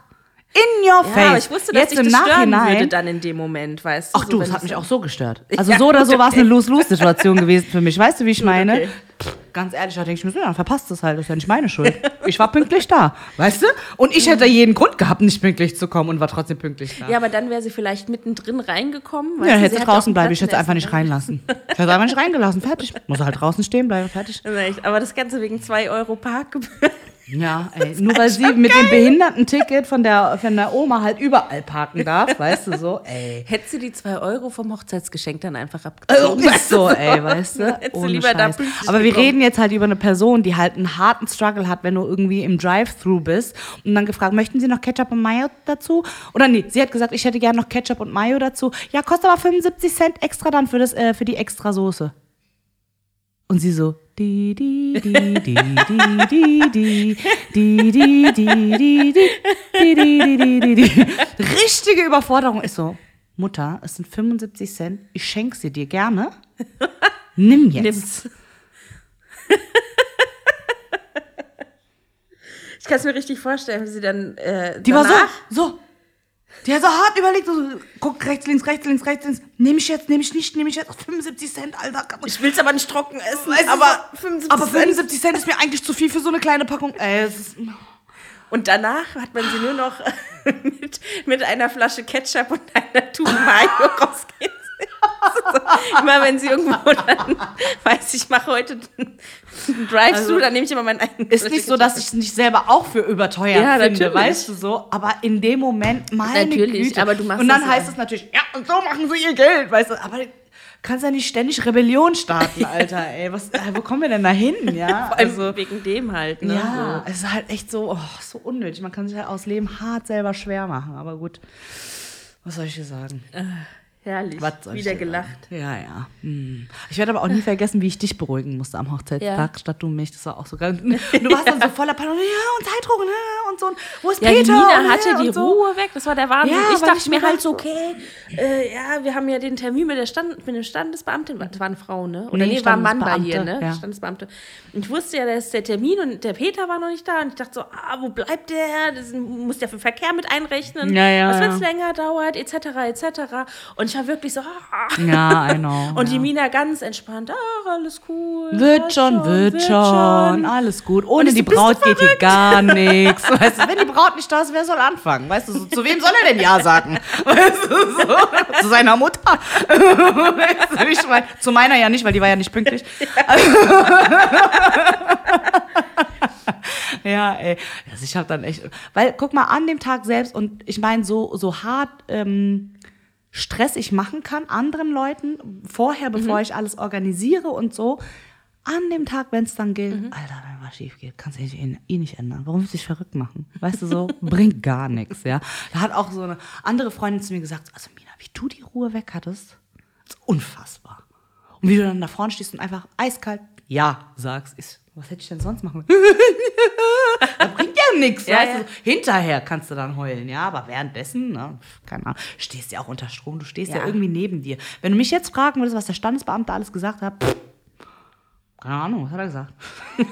[0.55, 1.15] in your face.
[1.17, 2.73] Ja, aber ich wusste, dass Jetzt ich im das stören Nachhinein.
[2.77, 4.19] würde dann in dem Moment, weißt du.
[4.19, 5.41] Ach so, du, es hat ich mich so- auch so gestört.
[5.57, 6.49] Also Ja, so oder so gut, war es eine okay.
[6.49, 7.97] Lose-Lose-Situation gewesen für mich.
[7.99, 8.73] Weißt du, wie ich meine?
[8.73, 8.89] okay.
[9.21, 11.29] Pff, Ganz ehrlich, da denke ich mir so, ja, dann verpasst es halt, das ist
[11.29, 11.93] ja nicht meine Schuld.
[12.25, 13.67] Ich war pünktlich da, weißt du?
[13.95, 17.07] Und ich hätte jeden Grund gehabt, nicht pünktlich zu kommen und war trotzdem pünktlich da.
[17.07, 19.39] Ja, aber dann wäre sie vielleicht mittendrin reingekommen.
[19.45, 20.95] Ja, du, hätte sie draußen bleiben, ich hätte Platz einfach nicht Essen.
[20.95, 21.43] reingelassen.
[21.71, 22.93] Ich hätte einfach nicht reingelassen, fertig.
[23.07, 24.41] Muss halt draußen stehen bleiben, fertig.
[24.43, 26.69] Das Aber das Ganze wegen 2 Euro Parkgebühr.
[27.27, 31.63] Ja, ey, nur weil sie mit dem Behindertenticket von der, von der Oma halt überall
[31.63, 33.43] parken darf, weißt du so, ey.
[33.47, 36.43] Hätte sie die 2 Euro vom Hochzeitsgeschenk dann einfach Oh, abgezogen.
[36.43, 37.65] ist so, ey, weißt du?
[37.73, 38.57] Hättest du Ohne lieber Scheiß.
[38.87, 41.95] Aber wir reden jetzt halt über eine Person, die halt einen harten Struggle hat, wenn
[41.95, 46.03] du irgendwie im Drive-Thru bist und dann gefragt, möchten Sie noch Ketchup und Mayo dazu?
[46.33, 48.71] Oder nee, sie hat gesagt, ich hätte gerne noch Ketchup und Mayo dazu.
[48.91, 52.13] Ja, kostet aber 75 Cent extra dann für, das, äh, für die extra Soße.
[53.47, 55.55] Und sie so, di, di, di, di, di,
[56.29, 57.15] di, di, di,
[57.51, 61.05] di, di, di, di, di, di, di, di, di.
[61.37, 62.97] Richtige Überforderung ist so,
[63.37, 66.31] Mutter, es sind 75 Cent, ich schenke sie dir gerne.
[67.35, 67.83] Nimm jetzt.
[67.83, 68.29] Nimm's.
[72.79, 74.37] Ich kann es mir richtig vorstellen, wie sie dann.
[74.37, 75.13] Äh, Die war so,
[75.49, 75.79] so.
[76.65, 79.41] Die hat so hart überlegt, so, guck rechts, links, rechts, links, rechts, links.
[79.57, 82.07] Nehme ich jetzt, nehme ich nicht, nehme ich jetzt 75 Cent, Alter.
[82.25, 83.51] Ich will es aber nicht trocken essen.
[83.51, 84.83] Weißt aber so- 75 aber Cent.
[84.83, 86.93] 75 Cent ist mir eigentlich zu viel für so eine kleine Packung.
[86.95, 87.55] Ist,
[88.49, 89.93] Und danach hat man sie nur noch
[90.63, 93.69] mit, mit einer Flasche Ketchup und einer Tube Mayo
[94.01, 94.51] rausgehen.
[94.77, 95.59] So,
[96.01, 97.37] immer wenn sie irgendwo dann
[97.83, 99.17] weiß, ich mache heute einen
[99.89, 101.29] Drive-Thru, Also, dann nehme ich immer meinen eigenen.
[101.31, 104.13] ist nicht so, dass ich es nicht selber auch für überteuert Ja, finde, natürlich.
[104.13, 104.87] weißt du so.
[104.91, 107.01] Aber in dem Moment, meine Natürlich, Güte.
[107.01, 107.91] aber du machst Und dann heißt ja.
[107.91, 110.03] es natürlich, ja, und so machen sie ihr Geld, weißt du.
[110.03, 110.27] Aber du
[110.81, 113.31] kannst ja nicht ständig Rebellion starten, Alter, ey.
[113.31, 115.07] Was, äh, wo kommen wir denn da hin, ja?
[115.07, 116.41] Vor allem Also, wegen dem halt.
[116.41, 116.55] Ne?
[116.55, 118.81] ja, es ist halt echt so, oh, so unnötig.
[118.81, 120.95] Man kann sich halt aus Leben hart selber schwer machen.
[120.95, 121.39] Aber gut,
[122.43, 123.23] was soll ich dir sagen?
[123.33, 123.39] So.
[124.05, 124.39] Herrlich.
[124.71, 125.47] Wieder gelacht.
[125.49, 125.61] sagen?
[125.61, 126.07] Ja, ja.
[126.21, 126.67] Hm.
[126.91, 129.59] Ich werde aber auch nie vergessen, wie ich dich beruhigen musste am Hochzeitstag, Ja.
[129.59, 130.11] statt du mich.
[130.11, 130.79] Das war auch so ganz.
[130.81, 132.11] Du warst dann so voller Panik.
[132.13, 133.51] Ja, und Zeitdruck, ne?
[133.51, 133.65] Und so.
[133.67, 134.53] Und wo ist Ja, die Peter?
[134.53, 135.41] Nina Und, hatte die so.
[135.53, 136.55] Ruhe weg, das war der Wahnsinn.
[136.55, 137.95] Ja, ich dachte ich mir halt so, okay,
[138.37, 141.65] äh, ja, wir haben ja den Termin mit der Stand, mit der Standesbeamtin, das war
[141.65, 142.27] eine Frau, ne?
[142.29, 143.59] Oder Nee, nee, war ein Mann bei ihr, ne?
[143.59, 143.73] ja.
[143.73, 144.27] Standesbeamte.
[144.73, 147.21] Und ich wusste ja, da ist der Termin und der Peter war noch nicht da
[147.21, 148.91] und ich dachte so, ah, wo bleibt der?
[148.93, 151.67] Das muss der für Verkehr mit einrechnen, Ja, ja, was wenn es ja.
[151.69, 152.53] länger dauert, etc.,
[152.87, 153.19] etc.
[153.75, 155.01] Und ich war wirklich so, ah.
[155.01, 155.91] Ja, I know.
[155.95, 156.21] Und die ja.
[156.21, 158.49] Mina ganz entspannt, ach, alles cool.
[158.53, 161.05] Wird passt schon, wird schon, alles gut.
[161.05, 163.23] Ohne die so, Braut geht hier gar nichts.
[163.29, 165.29] Weißt du, wenn die Braut nicht da ist, wer soll anfangen?
[165.29, 166.99] Weißt du, so, zu wem soll er denn Ja sagen?
[167.23, 169.19] Weißt du, so, zu seiner Mutter.
[169.67, 172.83] Weißt du, ich mein, zu meiner ja nicht, weil die war ja nicht pünktlich.
[177.05, 177.57] Ja, ey.
[177.91, 178.63] Also ich habe dann echt.
[178.93, 182.73] Weil, guck mal, an dem Tag selbst, und ich meine, so, so hart ähm,
[183.35, 187.99] Stress ich machen kann, anderen Leuten, vorher, bevor ich alles organisiere und so,
[188.63, 191.77] an dem Tag, wenn es dann gilt, Alter, wenn was schief geht, kannst du eh,
[191.85, 192.45] eh nicht ändern.
[192.45, 193.45] Warum willst du dich verrückt machen?
[193.59, 194.07] Weißt du so?
[194.21, 195.41] Bringt gar nichts, ja.
[195.73, 198.61] Da hat auch so eine andere Freundin zu mir gesagt, also Mina, wie du die
[198.61, 199.57] Ruhe weg hattest,
[200.07, 201.03] ist unfassbar.
[201.61, 205.21] Und wie du dann da vorne stehst und einfach eiskalt Ja sagst, ist, was hätte
[205.21, 205.83] ich denn sonst machen?
[207.39, 208.59] das bringt ja nichts, Ja, weißt ja.
[208.59, 208.65] du?
[208.83, 213.09] Hinterher kannst du dann heulen, ja, aber währenddessen, ne, keine Ahnung, stehst ja auch unter
[213.09, 213.79] Strom, du stehst ja.
[213.79, 213.85] Ja.
[213.85, 214.57] irgendwie neben dir.
[214.81, 217.35] Wenn du mich jetzt fragen würdest, was der Standesbeamte alles gesagt hat, pff,
[218.65, 219.53] keine Ahnung, was hat er gesagt?
[219.97, 220.05] ich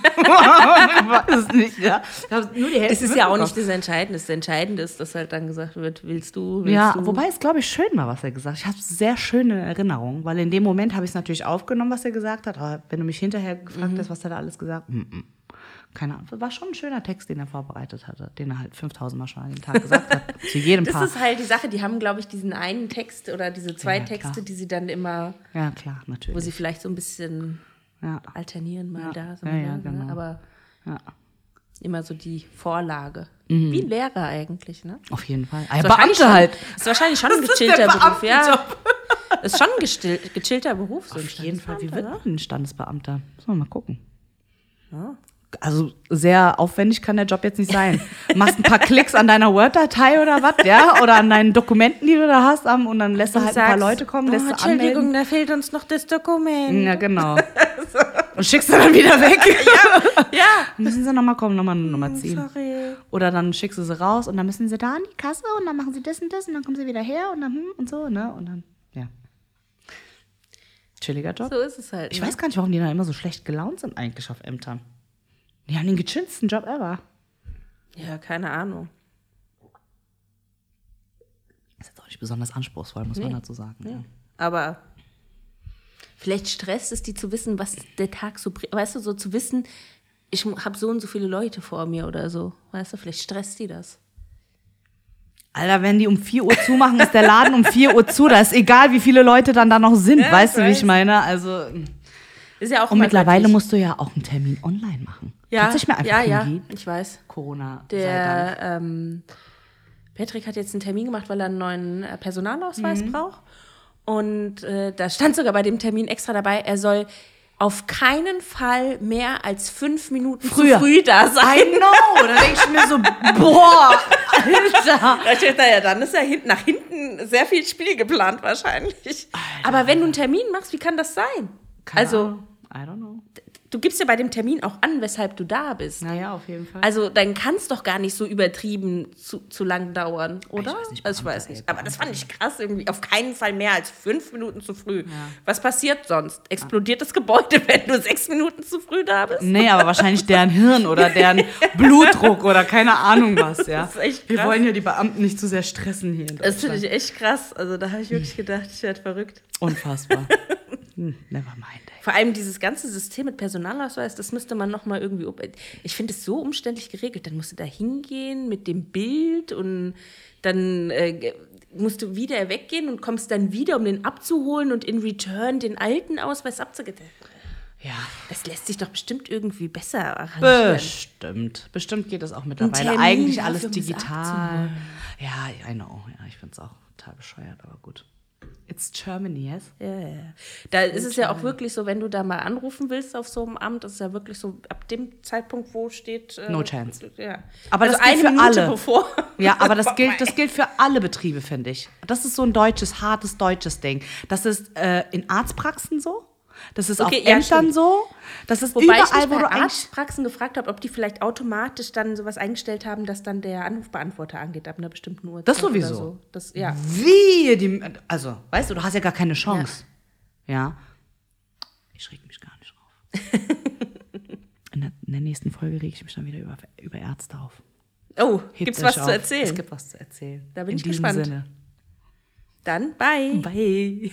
[1.10, 2.02] weiß es nicht, ja.
[2.30, 4.20] Nur die Hälfte Es ist ja auch nicht das Entscheidende.
[4.20, 7.06] Das Entscheidende ist, dass halt dann gesagt wird, willst du, willst Ja, du.
[7.06, 8.62] wobei es, glaube ich, schön war, was er gesagt hat.
[8.62, 12.06] Ich habe sehr schöne Erinnerungen, weil in dem Moment habe ich es natürlich aufgenommen, was
[12.06, 12.58] er gesagt hat.
[12.58, 15.24] Aber wenn du mich hinterher gefragt hast, was hat er alles gesagt, -mm.
[15.94, 16.28] keine Ahnung.
[16.32, 19.44] War schon ein schöner Text, den er vorbereitet hatte, den er halt 5000 Mal schon
[19.44, 20.24] an dem Tag gesagt hat.
[20.52, 21.06] Zu jedem Das Paar.
[21.06, 24.04] ist halt die Sache, die haben, glaube ich, diesen einen Text oder diese zwei Ja.
[24.06, 26.44] Texte, die sie dann immer, ja, klar, wo natürlich.
[26.44, 27.60] sie vielleicht so ein bisschen
[28.04, 29.36] ja, alternieren mal da.
[29.38, 30.00] So Ja, mal ja, da, ne?
[30.00, 30.12] genau.
[30.12, 30.40] Aber
[30.86, 30.98] ja,
[31.82, 33.28] immer so die Vorlage.
[33.48, 35.00] Wie ein Lehrer eigentlich, ne?
[35.12, 35.64] auf jeden Fall.
[35.64, 36.52] Ist Ein wahrscheinlich Beamte halt.
[36.56, 38.66] Schon, ist wahrscheinlich schon ein gechillter Beruf, ja.
[39.44, 41.10] Ist schon ein gestill, gechillter Beruf.
[41.10, 41.82] So Auf jeden Fall.
[41.82, 43.20] Wie wird man ein Standesbeamter?
[43.36, 44.00] Müssen wir mal gucken.
[44.92, 45.16] Ja.
[45.60, 48.02] Also sehr aufwendig kann der Job jetzt nicht sein.
[48.36, 51.02] Machst ein paar Klicks an deiner Word-Datei oder was, ja?
[51.02, 53.78] Oder an deinen Dokumenten, die du da hast, und dann lässt du halt ein paar
[53.78, 55.14] Leute kommen, lässt oh, du Entschuldigung, anmelden.
[55.14, 56.84] da fehlt uns noch das Dokument.
[56.84, 57.38] Ja, genau.
[58.36, 59.40] Und schickst du dann wieder weg.
[60.32, 60.66] Ja.
[60.78, 62.38] Müssen sie nochmal kommen, nochmal eine Nummer ziehen.
[62.38, 62.96] Sorry.
[63.12, 65.66] Oder dann schickst du sie raus und dann müssen sie da an die Kasse und
[65.66, 67.66] dann machen sie das und das und dann kommen sie wieder her und dann hm
[67.78, 68.34] und so, ne?
[68.34, 69.08] Und dann, ja.
[71.00, 71.50] Chilliger Job.
[71.54, 72.12] So ist es halt.
[72.14, 72.28] Ich ne?
[72.28, 74.82] weiß gar nicht, warum die da immer so schlecht gelaunt sind eigentlich auf Ämtern.
[75.70, 77.00] Die haben den gechillsten Job ever.
[77.96, 78.90] Ja, keine Ahnung.
[81.80, 83.34] Ist jetzt auch nicht besonders anspruchsvoll, muss man Nee.
[83.34, 83.76] dazu sagen.
[83.88, 84.04] Ja.
[84.38, 84.78] Aber
[86.16, 88.74] vielleicht stresst es die zu wissen, was der Tag so bringt.
[88.74, 89.66] Weißt du, so zu wissen,
[90.32, 92.54] ich habe so und so viele Leute vor mir oder so.
[92.72, 94.00] Weißt du, vielleicht stresst die das.
[95.56, 98.28] Alter, wenn die um 4 Uhr zumachen, ist der Laden um 4 Uhr zu.
[98.28, 100.20] Da ist egal, wie viele Leute dann da noch sind.
[100.20, 100.84] Ja, weißt du, wie ich weiß.
[100.86, 101.22] meine?
[101.22, 101.66] Also,
[102.60, 105.32] Ist ja auch und mittlerweile musst du ja auch einen Termin online machen.
[105.54, 106.66] Ja, Kannst dich mir einfach ja, ja, hingehen.
[106.74, 107.20] ich weiß.
[107.28, 107.86] Corona.
[107.92, 109.24] Der ähm,
[110.16, 113.12] Patrick hat jetzt einen Termin gemacht, weil er einen neuen äh, Personalausweis Mhm.
[113.12, 113.42] braucht.
[114.06, 117.06] Und äh, da stand sogar bei dem Termin extra dabei, er soll
[117.60, 120.80] auf keinen Fall mehr als fünf Minuten Früher.
[120.80, 121.60] zu früh da sein.
[121.60, 122.28] I know.
[122.28, 122.98] Da denke ich mir so,
[123.40, 124.00] boah,
[125.26, 125.54] Alter.
[125.54, 129.28] Da ja, dann ist ja hinten, nach hinten sehr viel Spiel geplant wahrscheinlich.
[129.64, 131.48] Aber wenn du einen Termin machst, wie kann das sein?
[131.96, 132.40] also,
[132.74, 133.20] I don't know.
[133.74, 136.04] Du gibst ja bei dem Termin auch an, weshalb du da bist.
[136.04, 136.82] Naja, auf jeden Fall.
[136.82, 140.76] Also dann kann es doch gar nicht so übertrieben zu, zu lang dauern, oder?
[140.76, 141.68] weiß nicht, also, ich weiß nicht.
[141.68, 142.88] Aber das fand ich krass irgendwie.
[142.88, 145.04] Auf keinen Fall mehr als fünf Minuten zu früh.
[145.46, 146.42] Was passiert sonst?
[146.50, 149.42] Explodiert das Gebäude, wenn du sechs Minuten zu früh da bist?
[149.42, 151.42] Nee, aber wahrscheinlich deren Hirn oder deren
[151.78, 153.84] Blutdruck oder keine Ahnung was, ja.
[153.84, 154.48] Das ist echt Wir krass.
[154.48, 157.54] wollen ja die Beamten nicht zu sehr stressen hier Das finde ich echt krass.
[157.54, 159.42] Also da habe ich wirklich gedacht, ich werde verrückt.
[159.60, 160.28] Unfassbar.
[160.96, 162.04] Hm, never mind, ey.
[162.04, 165.28] Vor allem dieses ganze System mit Personalausweis, das müsste man noch mal irgendwie.
[165.84, 167.26] Ich finde es so umständlich geregelt.
[167.26, 169.96] Dann musst du da hingehen mit dem Bild und
[170.44, 171.34] dann äh,
[171.74, 175.78] musst du wieder weggehen und kommst dann wieder, um den abzuholen und in Return den
[175.78, 177.06] alten Ausweis abzugeben.
[177.82, 177.92] Ja.
[178.30, 180.76] Das lässt sich doch bestimmt irgendwie besser arrangieren.
[180.76, 181.70] Bestimmt.
[181.74, 182.98] Bestimmt geht das auch mittlerweile.
[182.98, 184.70] Eigentlich alles digital.
[185.20, 186.02] Ja, I know.
[186.08, 188.06] Ja, ich finde es auch total bescheuert, aber gut.
[188.68, 189.72] It's Germany, yes?
[189.80, 190.08] Ja, ja.
[190.72, 193.46] Da ist es ja auch wirklich so, wenn du da mal anrufen willst auf so
[193.46, 196.38] einem Amt, das ist ja wirklich so ab dem Zeitpunkt, wo steht.
[196.38, 197.12] Äh, No chance.
[197.18, 197.44] Ja.
[197.70, 198.72] Aber also das gilt für Minute alle.
[198.72, 199.06] bevor.
[199.38, 201.90] Ja, aber das gilt, das gilt für alle Betriebe, finde ich.
[202.08, 204.02] Das ist so ein deutsches, hartes deutsches Ding.
[204.30, 206.26] Das ist äh, in Arztpraxen so.
[206.74, 207.74] Das ist Okay, auf ja, Ämtern stimmt.
[207.74, 208.04] so.
[208.48, 209.52] Das ist Wobei ich überall, mich wo du.
[209.52, 214.40] Arztpraxen gefragt habe, ob die vielleicht automatisch dann sowas eingestellt haben, dass dann der Anrufbeantworter
[214.40, 215.48] angeht ab einer bestimmten Uhrzeit.
[215.48, 215.94] Das sowieso.
[215.96, 216.20] So.
[216.32, 216.76] Das, ja.
[216.88, 217.82] Wie die.
[218.08, 219.84] Also, weißt du, du hast ja gar keine Chance.
[220.48, 220.76] Ja.
[221.94, 223.20] Ich reg mich gar nicht auf.
[224.74, 227.62] In der, in der nächsten Folge reg ich mich dann wieder über, über Ärzte auf.
[228.20, 229.06] Oh, Hebt gibt's was auf.
[229.06, 229.44] zu erzählen?
[229.44, 230.42] Es gibt was zu erzählen.
[230.56, 231.24] Da bin In ich gespannt.
[231.26, 231.46] Sinne.
[232.64, 233.38] Dann bye.
[233.38, 234.12] Bye.